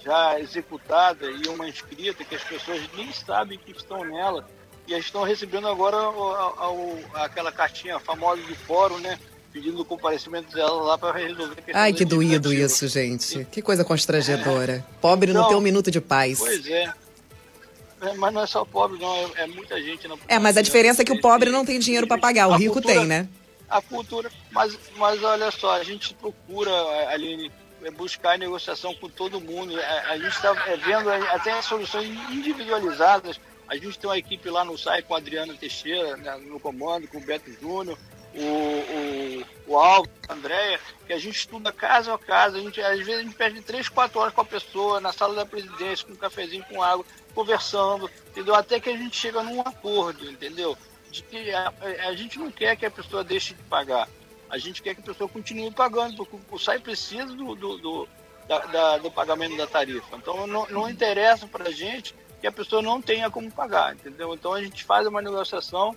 já 0.03 0.39
executada 0.39 1.29
e 1.29 1.47
uma 1.47 1.67
inscrita 1.67 2.23
que 2.23 2.35
as 2.35 2.43
pessoas 2.43 2.81
nem 2.95 3.11
sabem 3.11 3.57
que 3.57 3.71
estão 3.71 4.03
nela 4.03 4.47
e 4.87 4.93
estão 4.93 5.23
recebendo 5.23 5.67
agora 5.67 5.97
a, 5.97 7.25
aquela 7.25 7.51
cartinha 7.51 7.99
famosa 7.99 8.41
de 8.41 8.55
fórum, 8.55 8.97
né? 8.99 9.19
Pedindo 9.53 9.81
o 9.81 9.85
comparecimento 9.85 10.53
dela 10.53 10.81
lá 10.81 10.97
para 10.97 11.17
resolver 11.17 11.53
a 11.53 11.55
questão 11.61 11.81
Ai, 11.81 11.93
que 11.93 12.05
doído 12.05 12.53
isso, 12.53 12.87
gente. 12.87 13.45
Que 13.51 13.61
coisa 13.61 13.83
constrangedora. 13.83 14.73
É. 14.73 14.99
Pobre 15.01 15.29
então, 15.29 15.41
não 15.41 15.49
tem 15.49 15.57
um 15.57 15.61
minuto 15.61 15.91
de 15.91 15.99
paz. 15.99 16.39
Pois 16.39 16.65
é. 16.67 16.93
é. 18.01 18.13
mas 18.15 18.33
não 18.33 18.41
é 18.41 18.47
só 18.47 18.63
pobre, 18.63 18.97
não. 18.97 19.13
É, 19.13 19.43
é 19.43 19.47
muita 19.47 19.81
gente. 19.81 20.07
Na 20.07 20.15
é, 20.27 20.39
mas 20.39 20.55
a 20.55 20.61
diferença 20.61 21.01
é 21.01 21.05
que 21.05 21.11
o 21.11 21.19
pobre 21.19 21.49
não 21.49 21.65
tem 21.65 21.79
dinheiro 21.79 22.07
para 22.07 22.17
pagar. 22.17 22.47
O 22.47 22.55
rico 22.55 22.75
cultura, 22.75 22.95
tem, 22.95 23.05
né? 23.05 23.27
A 23.69 23.81
cultura. 23.81 24.31
Mas, 24.51 24.77
mas 24.95 25.21
olha 25.21 25.51
só, 25.51 25.75
a 25.75 25.83
gente 25.83 26.13
procura, 26.13 26.71
Aline, 27.09 27.51
buscar 27.89 28.37
negociação 28.37 28.93
com 28.95 29.09
todo 29.09 29.41
mundo. 29.41 29.79
A, 29.79 30.11
a 30.11 30.17
gente 30.17 30.35
está 30.35 30.53
é, 30.67 30.77
vendo 30.77 31.09
até 31.09 31.61
soluções 31.61 32.07
individualizadas 32.29 33.39
a 33.71 33.77
gente 33.77 33.97
tem 33.97 34.09
uma 34.09 34.17
equipe 34.17 34.49
lá 34.49 34.65
no 34.65 34.77
SAI 34.77 35.01
com 35.01 35.15
a 35.15 35.17
Adriana 35.17 35.53
Teixeira 35.53 36.17
né, 36.17 36.35
no 36.45 36.59
comando, 36.59 37.07
com 37.07 37.19
o 37.19 37.21
Beto 37.21 37.49
Júnior, 37.53 37.97
o, 38.35 38.41
o, 38.41 39.45
o 39.67 39.77
Alvo, 39.77 40.09
a 40.27 40.33
Andréia, 40.33 40.77
que 41.07 41.13
a 41.13 41.17
gente 41.17 41.37
estuda 41.37 41.71
casa 41.71 42.13
a 42.13 42.17
casa. 42.17 42.57
A 42.57 42.59
gente, 42.59 42.81
às 42.81 42.97
vezes 42.97 43.21
a 43.21 43.23
gente 43.23 43.35
perde 43.35 43.61
três, 43.61 43.87
quatro 43.87 44.19
horas 44.19 44.33
com 44.33 44.41
a 44.41 44.45
pessoa 44.45 44.99
na 44.99 45.13
sala 45.13 45.35
da 45.35 45.45
presidência, 45.45 46.05
com 46.05 46.11
um 46.11 46.17
cafezinho 46.17 46.65
com 46.65 46.83
água, 46.83 47.05
conversando, 47.33 48.11
entendeu? 48.27 48.55
Até 48.55 48.77
que 48.77 48.89
a 48.89 48.97
gente 48.97 49.15
chega 49.15 49.41
num 49.41 49.61
acordo, 49.61 50.29
entendeu? 50.29 50.77
De 51.09 51.23
que 51.23 51.53
a, 51.53 51.73
a 52.09 52.13
gente 52.13 52.39
não 52.39 52.51
quer 52.51 52.75
que 52.75 52.85
a 52.85 52.91
pessoa 52.91 53.23
deixe 53.23 53.53
de 53.53 53.63
pagar. 53.63 54.09
A 54.51 54.57
gente 54.57 54.81
quer 54.81 54.93
que 54.93 54.99
a 54.99 55.05
pessoa 55.05 55.29
continue 55.29 55.71
pagando, 55.71 56.17
porque 56.17 56.37
o 56.51 56.59
SAI 56.59 56.77
precisa 56.77 57.27
do, 57.27 57.55
do, 57.55 57.77
do, 57.77 58.07
da, 58.45 58.59
da, 58.59 58.97
do 58.97 59.09
pagamento 59.09 59.55
da 59.55 59.65
tarifa. 59.65 60.17
Então 60.17 60.45
não, 60.45 60.67
não 60.67 60.89
interessa 60.89 61.47
para 61.47 61.69
a 61.69 61.71
gente 61.71 62.13
que 62.41 62.45
a 62.45 62.51
pessoa 62.51 62.81
não 62.81 63.01
tenha 63.01 63.31
como 63.31 63.49
pagar, 63.49 63.93
entendeu? 63.93 64.33
Então 64.33 64.53
a 64.53 64.61
gente 64.61 64.83
faz 64.83 65.07
uma 65.07 65.21
negociação 65.21 65.95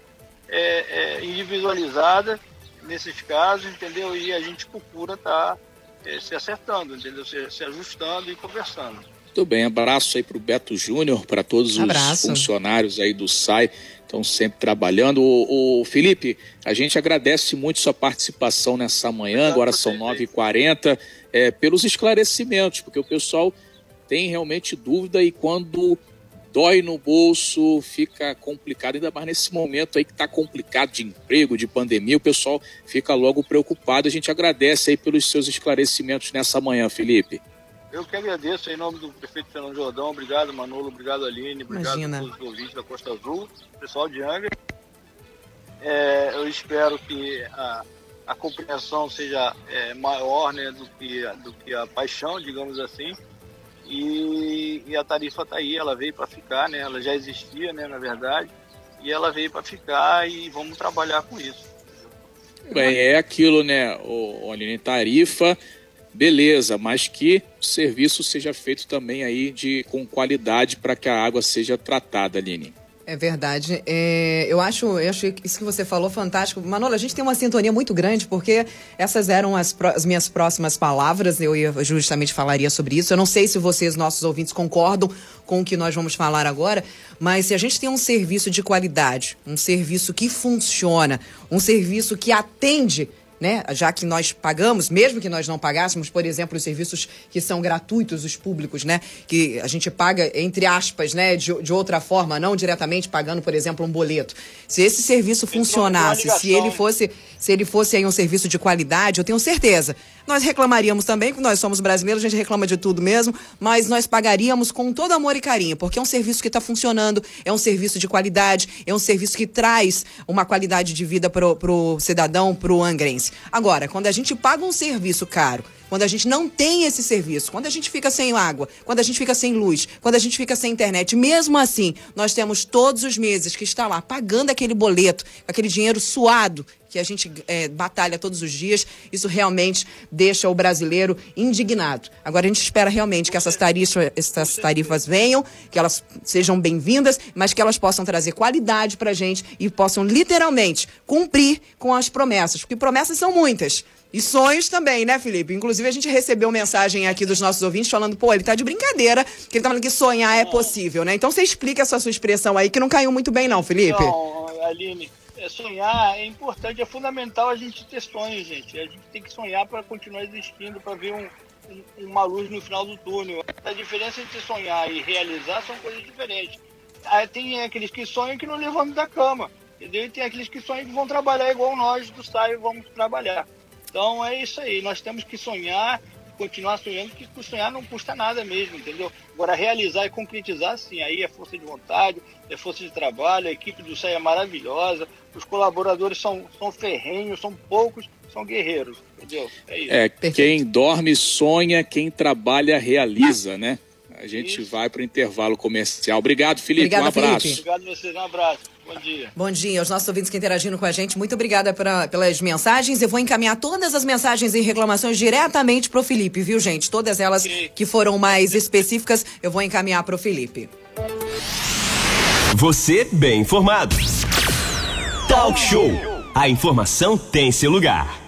é, 0.49 1.17
é, 1.17 1.25
individualizada 1.25 2.39
nesses 2.83 3.21
casos, 3.23 3.67
entendeu? 3.67 4.17
E 4.17 4.33
a 4.33 4.39
gente 4.39 4.67
procura 4.67 5.15
estar 5.15 5.57
tá, 5.57 5.59
é, 6.05 6.21
se 6.21 6.37
acertando, 6.37 6.95
entendeu? 6.95 7.25
Se, 7.25 7.51
se, 7.51 7.65
ajustando 7.65 8.31
e 8.31 8.37
conversando. 8.37 9.05
Muito 9.35 9.47
bem, 9.47 9.65
abraço 9.65 10.17
aí 10.17 10.23
para 10.23 10.37
o 10.37 10.41
Beto 10.41 10.77
Júnior, 10.77 11.27
para 11.27 11.43
todos 11.43 11.77
os 11.77 12.21
funcionários 12.21 13.01
aí 13.01 13.13
do 13.13 13.27
SAI, 13.27 13.69
estão 14.01 14.23
sempre 14.23 14.61
trabalhando. 14.61 15.21
O, 15.21 15.81
o, 15.81 15.85
Felipe, 15.85 16.39
a 16.65 16.73
gente 16.73 16.97
agradece 16.97 17.57
muito 17.57 17.81
sua 17.81 17.93
participação 17.93 18.77
nessa 18.77 19.11
manhã, 19.11 19.49
agora 19.49 19.73
são 19.73 19.99
9h40, 19.99 20.97
é, 21.33 21.51
pelos 21.51 21.83
esclarecimentos, 21.83 22.81
porque 22.81 22.97
o 22.97 23.03
pessoal 23.03 23.53
tem 24.07 24.29
realmente 24.29 24.77
dúvida 24.77 25.21
e 25.21 25.33
quando 25.33 25.99
dói 26.53 26.81
no 26.81 26.97
bolso, 26.97 27.81
fica 27.83 28.37
complicado, 28.37 28.95
ainda 28.95 29.11
mais 29.11 29.27
nesse 29.27 29.53
momento 29.53 29.99
aí 29.99 30.05
que 30.05 30.13
está 30.13 30.29
complicado 30.29 30.93
de 30.93 31.03
emprego, 31.03 31.59
de 31.59 31.67
pandemia, 31.67 32.19
o 32.19 32.21
pessoal 32.21 32.63
fica 32.87 33.13
logo 33.17 33.43
preocupado. 33.43 34.07
A 34.07 34.11
gente 34.13 34.31
agradece 34.31 34.93
aí 34.93 34.97
pelos 34.97 35.29
seus 35.29 35.49
esclarecimentos 35.49 36.31
nessa 36.31 36.61
manhã, 36.61 36.89
Felipe. 36.89 37.43
Eu 37.95 38.05
que 38.05 38.17
agradeço 38.17 38.69
em 38.71 38.77
nome 38.77 38.99
do 38.99 39.09
prefeito 39.11 39.51
Fernando 39.53 39.77
Jordão, 39.77 40.11
obrigado 40.11 40.53
Manolo, 40.53 40.89
obrigado 40.89 41.25
Aline, 41.25 41.63
obrigado 41.63 41.97
Imagina. 41.97 42.17
a 42.17 42.21
todos 42.23 42.35
os 42.35 42.47
ouvintes 42.49 42.75
da 42.75 42.83
Costa 42.83 43.13
Azul, 43.13 43.49
pessoal 43.79 44.09
de 44.09 44.21
Angra. 44.21 44.51
É, 45.81 46.33
eu 46.35 46.49
espero 46.49 46.99
que 46.99 47.45
a, 47.53 47.85
a 48.27 48.35
compreensão 48.35 49.09
seja 49.09 49.55
é, 49.69 49.95
maior 49.95 50.53
né, 50.53 50.73
do, 50.73 50.87
que, 50.99 51.23
do 51.45 51.53
que 51.53 51.73
a 51.73 51.87
paixão, 51.87 52.41
digamos 52.41 52.81
assim, 52.81 53.13
e, 53.87 54.83
e 54.89 54.97
a 54.97 55.05
tarifa 55.05 55.43
está 55.43 55.59
aí, 55.59 55.77
ela 55.77 55.95
veio 55.95 56.13
para 56.13 56.27
ficar, 56.27 56.69
né? 56.69 56.79
Ela 56.79 57.01
já 57.01 57.15
existia, 57.15 57.73
né, 57.73 57.87
na 57.87 57.99
verdade, 57.99 58.51
e 59.05 59.13
ela 59.13 59.31
veio 59.31 59.53
para 59.53 59.63
ficar 59.63 60.29
e 60.29 60.51
vamos 60.51 60.77
trabalhar 60.77 61.23
com 61.23 61.39
isso. 61.39 61.73
Bem, 62.73 62.97
é 62.97 63.19
aquilo, 63.19 63.63
né, 63.63 63.97
o, 64.03 64.51
Aline, 64.51 64.79
tarifa, 64.79 65.57
beleza, 66.15 66.79
mas 66.79 67.09
que 67.09 67.43
o 67.61 67.65
serviço 67.65 68.23
seja 68.23 68.55
feito 68.55 68.87
também 68.87 69.25
aí 69.25 69.51
de, 69.51 69.85
com 69.91 70.07
qualidade 70.07 70.77
para 70.77 70.95
que 70.97 71.09
a 71.09 71.25
água 71.25 71.43
seja 71.43 71.77
tratada, 71.77 72.39
Aline. 72.39 72.73
É 73.07 73.17
verdade. 73.17 73.83
É, 73.85 74.47
eu, 74.49 74.61
acho, 74.61 74.99
eu 74.99 75.11
acho 75.11 75.27
isso 75.45 75.59
que 75.59 75.65
você 75.65 75.85
falou 75.85 76.09
fantástico. 76.09 76.61
Manolo, 76.63 76.95
a 76.95 76.99
gente 76.99 77.15
tem 77.15 77.23
uma 77.23 77.35
sintonia 77.35 77.71
muito 77.71 77.93
grande, 77.93 78.27
porque 78.27 78.67
essas 78.97 79.29
eram 79.29 79.55
as, 79.55 79.77
as, 79.95 80.05
minhas 80.07 80.29
próximas 80.29 80.77
palavras. 80.77 81.39
Eu 81.41 81.55
justamente 81.85 82.33
falaria 82.33 82.71
sobre 82.71 82.97
isso. 82.97 83.13
Eu 83.13 83.17
não 83.17 83.27
sei 83.27 83.47
se 83.47 83.59
vocês, 83.59 83.95
nossos 83.95 84.23
ouvintes, 84.23 84.53
concordam 84.53 85.11
com 85.45 85.61
o 85.61 85.65
que 85.65 85.77
nós 85.77 85.95
vamos 85.95 86.15
falar 86.15 86.47
agora, 86.47 86.83
mas 87.21 87.47
se 87.47 87.55
a 87.55 87.59
gente 87.59 87.79
tem 87.79 87.89
um 87.89 87.99
serviço 87.99 88.51
de 88.51 88.63
qualidade, 88.63 89.37
um 89.47 89.57
serviço 89.57 90.15
que 90.15 90.31
funciona, 90.31 91.21
um 91.51 91.61
serviço 91.61 92.17
que 92.17 92.33
atende 92.33 93.11
né? 93.41 93.63
Já 93.73 93.93
que 93.93 94.05
nós 94.05 94.33
pagamos, 94.33 94.91
mesmo 94.91 95.21
que 95.21 95.29
nós 95.29 95.47
não 95.49 95.59
pagássemos, 95.59 96.09
por 96.11 96.25
exemplo, 96.25 96.57
os 96.57 96.63
serviços 96.63 97.09
que 97.31 97.41
são 97.41 97.61
gratuitos, 97.61 98.25
os 98.25 98.37
públicos, 98.37 98.85
né? 98.85 99.01
Que 99.27 99.61
a 99.61 99.67
gente 99.67 99.91
paga, 99.91 100.31
entre 100.35 100.67
aspas, 100.67 101.15
né? 101.15 101.37
De, 101.37 101.53
de 101.63 101.73
outra 101.73 102.01
forma, 102.01 102.39
não 102.41 102.57
diretamente 102.57 103.09
pagando, 103.09 103.43
por 103.43 103.55
exemplo, 103.55 103.85
um 103.85 103.89
boleto. 103.89 104.35
Se 104.69 104.83
esse 104.83 105.03
serviço 105.03 105.47
funcionasse, 105.47 106.29
se 106.31 106.51
ele 106.51 106.71
fosse, 106.71 107.11
se 107.39 107.53
ele 107.53 107.65
fosse 107.65 107.97
aí 107.97 108.07
um 108.07 108.11
serviço 108.11 108.49
de 108.49 108.59
qualidade, 108.59 109.21
eu 109.21 109.25
tenho 109.25 109.39
certeza. 109.39 109.95
Nós 110.27 110.43
reclamaríamos 110.43 111.05
também, 111.05 111.31
porque 111.31 111.43
nós 111.43 111.59
somos 111.59 111.81
brasileiros, 111.81 112.25
a 112.25 112.29
gente 112.29 112.39
reclama 112.39 112.67
de 112.67 112.79
tudo 112.79 113.03
mesmo, 113.03 113.35
mas 113.61 113.89
nós 113.89 114.07
pagaríamos 114.07 114.73
com 114.73 114.91
todo 114.91 115.13
amor 115.13 115.37
e 115.37 115.41
carinho, 115.41 115.77
porque 115.77 115.99
é 115.99 116.03
um 116.03 116.07
serviço 116.07 116.41
que 116.41 116.49
está 116.49 116.63
funcionando, 116.63 117.23
é 117.45 117.53
um 117.53 117.59
serviço 117.59 117.99
de 117.99 118.09
qualidade, 118.09 118.69
é 118.87 118.95
um 118.95 118.99
serviço 118.99 119.37
que 119.37 119.47
traz 119.47 120.07
uma 120.27 120.47
qualidade 120.47 120.95
de 120.95 121.05
vida 121.05 121.29
para 121.29 121.47
o 121.47 122.01
cidadão, 122.01 122.55
para 122.55 122.73
o 122.73 122.83
angrense. 122.83 123.24
Agora, 123.51 123.89
quando 123.89 124.07
a 124.07 124.13
gente 124.13 124.35
paga 124.35 124.65
um 124.65 124.73
serviço 124.73 125.27
caro, 125.27 125.65
quando 125.95 126.03
a 126.03 126.09
gente 126.09 126.27
não 126.27 126.49
tem 126.49 126.83
esse 126.87 127.05
serviço, 127.05 127.53
quando 127.53 127.67
a 127.67 127.71
gente 127.71 127.89
fica 127.89 128.11
sem 128.11 128.33
água, 128.33 128.69
quando 128.85 128.99
a 128.99 129.03
gente 129.05 129.17
fica 129.17 129.33
sem 129.33 129.55
luz, 129.55 129.87
quando 130.01 130.17
a 130.17 130.19
gente 130.19 130.37
fica 130.37 130.57
sem 130.57 130.73
internet, 130.73 131.15
mesmo 131.15 131.57
assim, 131.57 131.95
nós 132.17 132.35
temos 132.35 132.65
todos 132.65 133.05
os 133.05 133.17
meses 133.17 133.55
que 133.55 133.63
está 133.63 133.87
lá 133.87 134.03
pagando 134.03 134.51
aquele 134.51 134.75
boleto, 134.75 135.25
aquele 135.47 135.69
dinheiro 135.69 136.01
suado 136.01 136.67
que 136.89 136.99
a 136.99 137.05
gente 137.05 137.31
é, 137.47 137.69
batalha 137.69 138.19
todos 138.19 138.43
os 138.43 138.51
dias, 138.51 138.85
isso 139.13 139.29
realmente 139.29 139.87
deixa 140.11 140.49
o 140.49 140.55
brasileiro 140.55 141.17
indignado. 141.37 142.11
Agora 142.25 142.45
a 142.45 142.49
gente 142.49 142.61
espera 142.61 142.91
realmente 142.91 143.31
que 143.31 143.37
essas 143.37 143.55
tarifas, 143.55 144.11
essas 144.17 144.57
tarifas 144.57 145.07
venham, 145.07 145.45
que 145.71 145.79
elas 145.79 146.03
sejam 146.25 146.59
bem-vindas, 146.59 147.21
mas 147.37 147.53
que 147.53 147.63
elas 147.63 147.79
possam 147.79 148.05
trazer 148.05 148.33
qualidade 148.33 148.97
para 148.97 149.11
a 149.11 149.15
gente 149.15 149.45
e 149.61 149.71
possam 149.71 150.05
literalmente 150.05 150.89
cumprir 151.07 151.61
com 151.79 151.95
as 151.95 152.09
promessas, 152.09 152.63
porque 152.63 152.75
promessas 152.75 153.17
são 153.17 153.33
muitas. 153.33 153.85
E 154.15 154.23
sonhos 154.23 154.69
também, 154.69 155.05
né, 155.05 155.19
Felipe? 155.19 155.53
Inclusive, 155.53 155.89
a 155.89 155.91
gente 155.91 156.09
recebeu 156.09 156.49
mensagem 156.53 157.09
aqui 157.09 157.27
dos 157.27 157.41
nossos 157.41 157.61
ouvintes 157.65 157.91
falando, 157.91 158.17
pô, 158.17 158.33
ele 158.33 158.45
tá 158.45 158.55
de 158.55 158.63
brincadeira, 158.63 159.25
que 159.25 159.57
ele 159.57 159.61
tá 159.61 159.69
falando 159.69 159.83
que 159.83 159.91
sonhar 159.91 160.39
é 160.39 160.45
possível, 160.45 161.05
né? 161.05 161.17
Então 161.17 161.33
você 161.33 161.43
explica 161.43 161.83
essa 161.83 161.99
sua 161.99 162.13
expressão 162.13 162.57
aí, 162.57 162.71
que 162.71 162.79
não 162.79 162.89
caiu 162.89 163.11
muito 163.11 163.33
bem, 163.33 163.49
não, 163.49 163.61
Felipe. 163.61 164.01
Não, 164.01 164.47
Aline, 164.67 165.11
é 165.37 165.49
sonhar 165.49 166.17
é 166.17 166.25
importante, 166.27 166.81
é 166.81 166.87
fundamental 166.87 167.49
a 167.49 167.57
gente 167.57 167.85
ter 167.87 168.01
sonhos, 168.01 168.47
gente. 168.47 168.79
A 168.79 168.85
gente 168.85 169.01
tem 169.13 169.21
que 169.21 169.33
sonhar 169.33 169.67
para 169.67 169.83
continuar 169.83 170.23
existindo, 170.23 170.81
para 170.81 170.95
ver 170.95 171.13
um, 171.13 171.29
um, 171.69 172.07
uma 172.07 172.23
luz 172.23 172.49
no 172.49 172.61
final 172.61 172.87
do 172.87 172.97
túnel. 172.97 173.45
A 173.65 173.73
diferença 173.73 174.21
entre 174.21 174.41
sonhar 174.43 174.89
e 174.93 175.03
realizar 175.03 175.61
são 175.67 175.75
coisas 175.79 176.05
diferentes. 176.05 176.61
Aí 177.07 177.27
tem 177.27 177.65
aqueles 177.65 177.91
que 177.91 178.07
sonham 178.07 178.39
que 178.39 178.47
não 178.47 178.55
levantam 178.55 178.95
da 178.95 179.09
cama, 179.09 179.51
entendeu? 179.75 180.05
E 180.05 180.09
tem 180.09 180.23
aqueles 180.23 180.49
que 180.49 180.61
sonham 180.61 180.87
que 180.87 180.93
vão 180.93 181.05
trabalhar 181.05 181.51
igual 181.51 181.75
nós 181.75 182.11
do 182.11 182.23
SAI 182.23 182.57
vamos 182.57 182.89
trabalhar. 182.91 183.45
Então 183.95 184.25
é 184.25 184.43
isso 184.43 184.61
aí, 184.61 184.83
nós 184.83 185.01
temos 185.01 185.23
que 185.23 185.39
sonhar, 185.39 186.03
continuar 186.37 186.79
sonhando, 186.79 187.13
que 187.13 187.29
sonhar 187.45 187.71
não 187.71 187.81
custa 187.81 188.13
nada 188.13 188.45
mesmo, 188.45 188.77
entendeu? 188.77 189.11
Agora 189.35 189.55
realizar 189.55 190.05
e 190.05 190.11
concretizar, 190.11 190.77
sim, 190.77 191.01
aí 191.01 191.23
é 191.23 191.29
força 191.29 191.57
de 191.57 191.65
vontade, 191.65 192.21
é 192.51 192.57
força 192.57 192.83
de 192.83 192.91
trabalho, 192.91 193.47
a 193.47 193.53
equipe 193.53 193.85
do 193.85 193.95
SAI 193.95 194.15
é 194.15 194.19
maravilhosa, 194.19 195.07
os 195.33 195.45
colaboradores 195.45 196.19
são, 196.19 196.45
são 196.59 196.73
ferrenhos, 196.73 197.41
são 197.41 197.55
poucos, 197.55 198.11
são 198.33 198.45
guerreiros, 198.45 198.99
entendeu? 199.17 199.49
É 199.69 199.79
isso. 199.79 199.93
É, 199.93 200.09
quem 200.09 200.65
dorme 200.65 201.15
sonha, 201.15 201.85
quem 201.85 202.11
trabalha 202.11 202.81
realiza, 202.81 203.57
né? 203.57 203.79
A 204.11 204.27
gente 204.27 204.61
Isso. 204.61 204.71
vai 204.71 204.89
para 204.89 205.03
o 205.03 205.05
intervalo 205.05 205.57
comercial. 205.57 206.19
Obrigado, 206.19 206.59
Felipe. 206.61 206.87
Obrigada, 206.87 207.05
um 207.05 207.09
abraço. 207.09 207.41
Felipe. 207.43 207.61
Obrigado 207.61 207.83
a 207.83 207.95
vocês. 207.95 208.15
Um 208.15 208.21
abraço. 208.21 208.74
Bom 208.87 209.01
dia. 209.01 209.33
Bom 209.35 209.51
dia 209.51 209.81
aos 209.81 209.89
nossos 209.89 210.07
ouvintes 210.09 210.31
que 210.31 210.37
interagindo 210.37 210.77
com 210.77 210.85
a 210.85 210.93
gente. 210.93 211.17
Muito 211.17 211.35
obrigada 211.35 211.73
pra, 211.73 212.07
pelas 212.07 212.41
mensagens. 212.41 213.01
Eu 213.01 213.09
vou 213.09 213.19
encaminhar 213.19 213.57
todas 213.57 213.95
as 213.95 214.05
mensagens 214.05 214.55
e 214.55 214.61
reclamações 214.61 215.17
diretamente 215.17 215.89
para 215.89 216.01
o 216.01 216.03
Felipe, 216.03 216.43
viu, 216.43 216.61
gente? 216.61 216.91
Todas 216.91 217.21
elas 217.21 217.43
Sim. 217.43 217.71
que 217.75 217.87
foram 217.87 218.19
mais 218.19 218.55
específicas, 218.55 219.25
eu 219.43 219.51
vou 219.51 219.63
encaminhar 219.63 220.03
para 220.03 220.15
o 220.15 220.19
Felipe. 220.19 220.69
Você 222.57 223.09
bem 223.11 223.41
informado. 223.41 223.97
Talk 225.29 225.59
Show. 225.59 225.91
A 226.35 226.49
informação 226.49 227.17
tem 227.17 227.51
seu 227.51 227.71
lugar. 227.71 228.24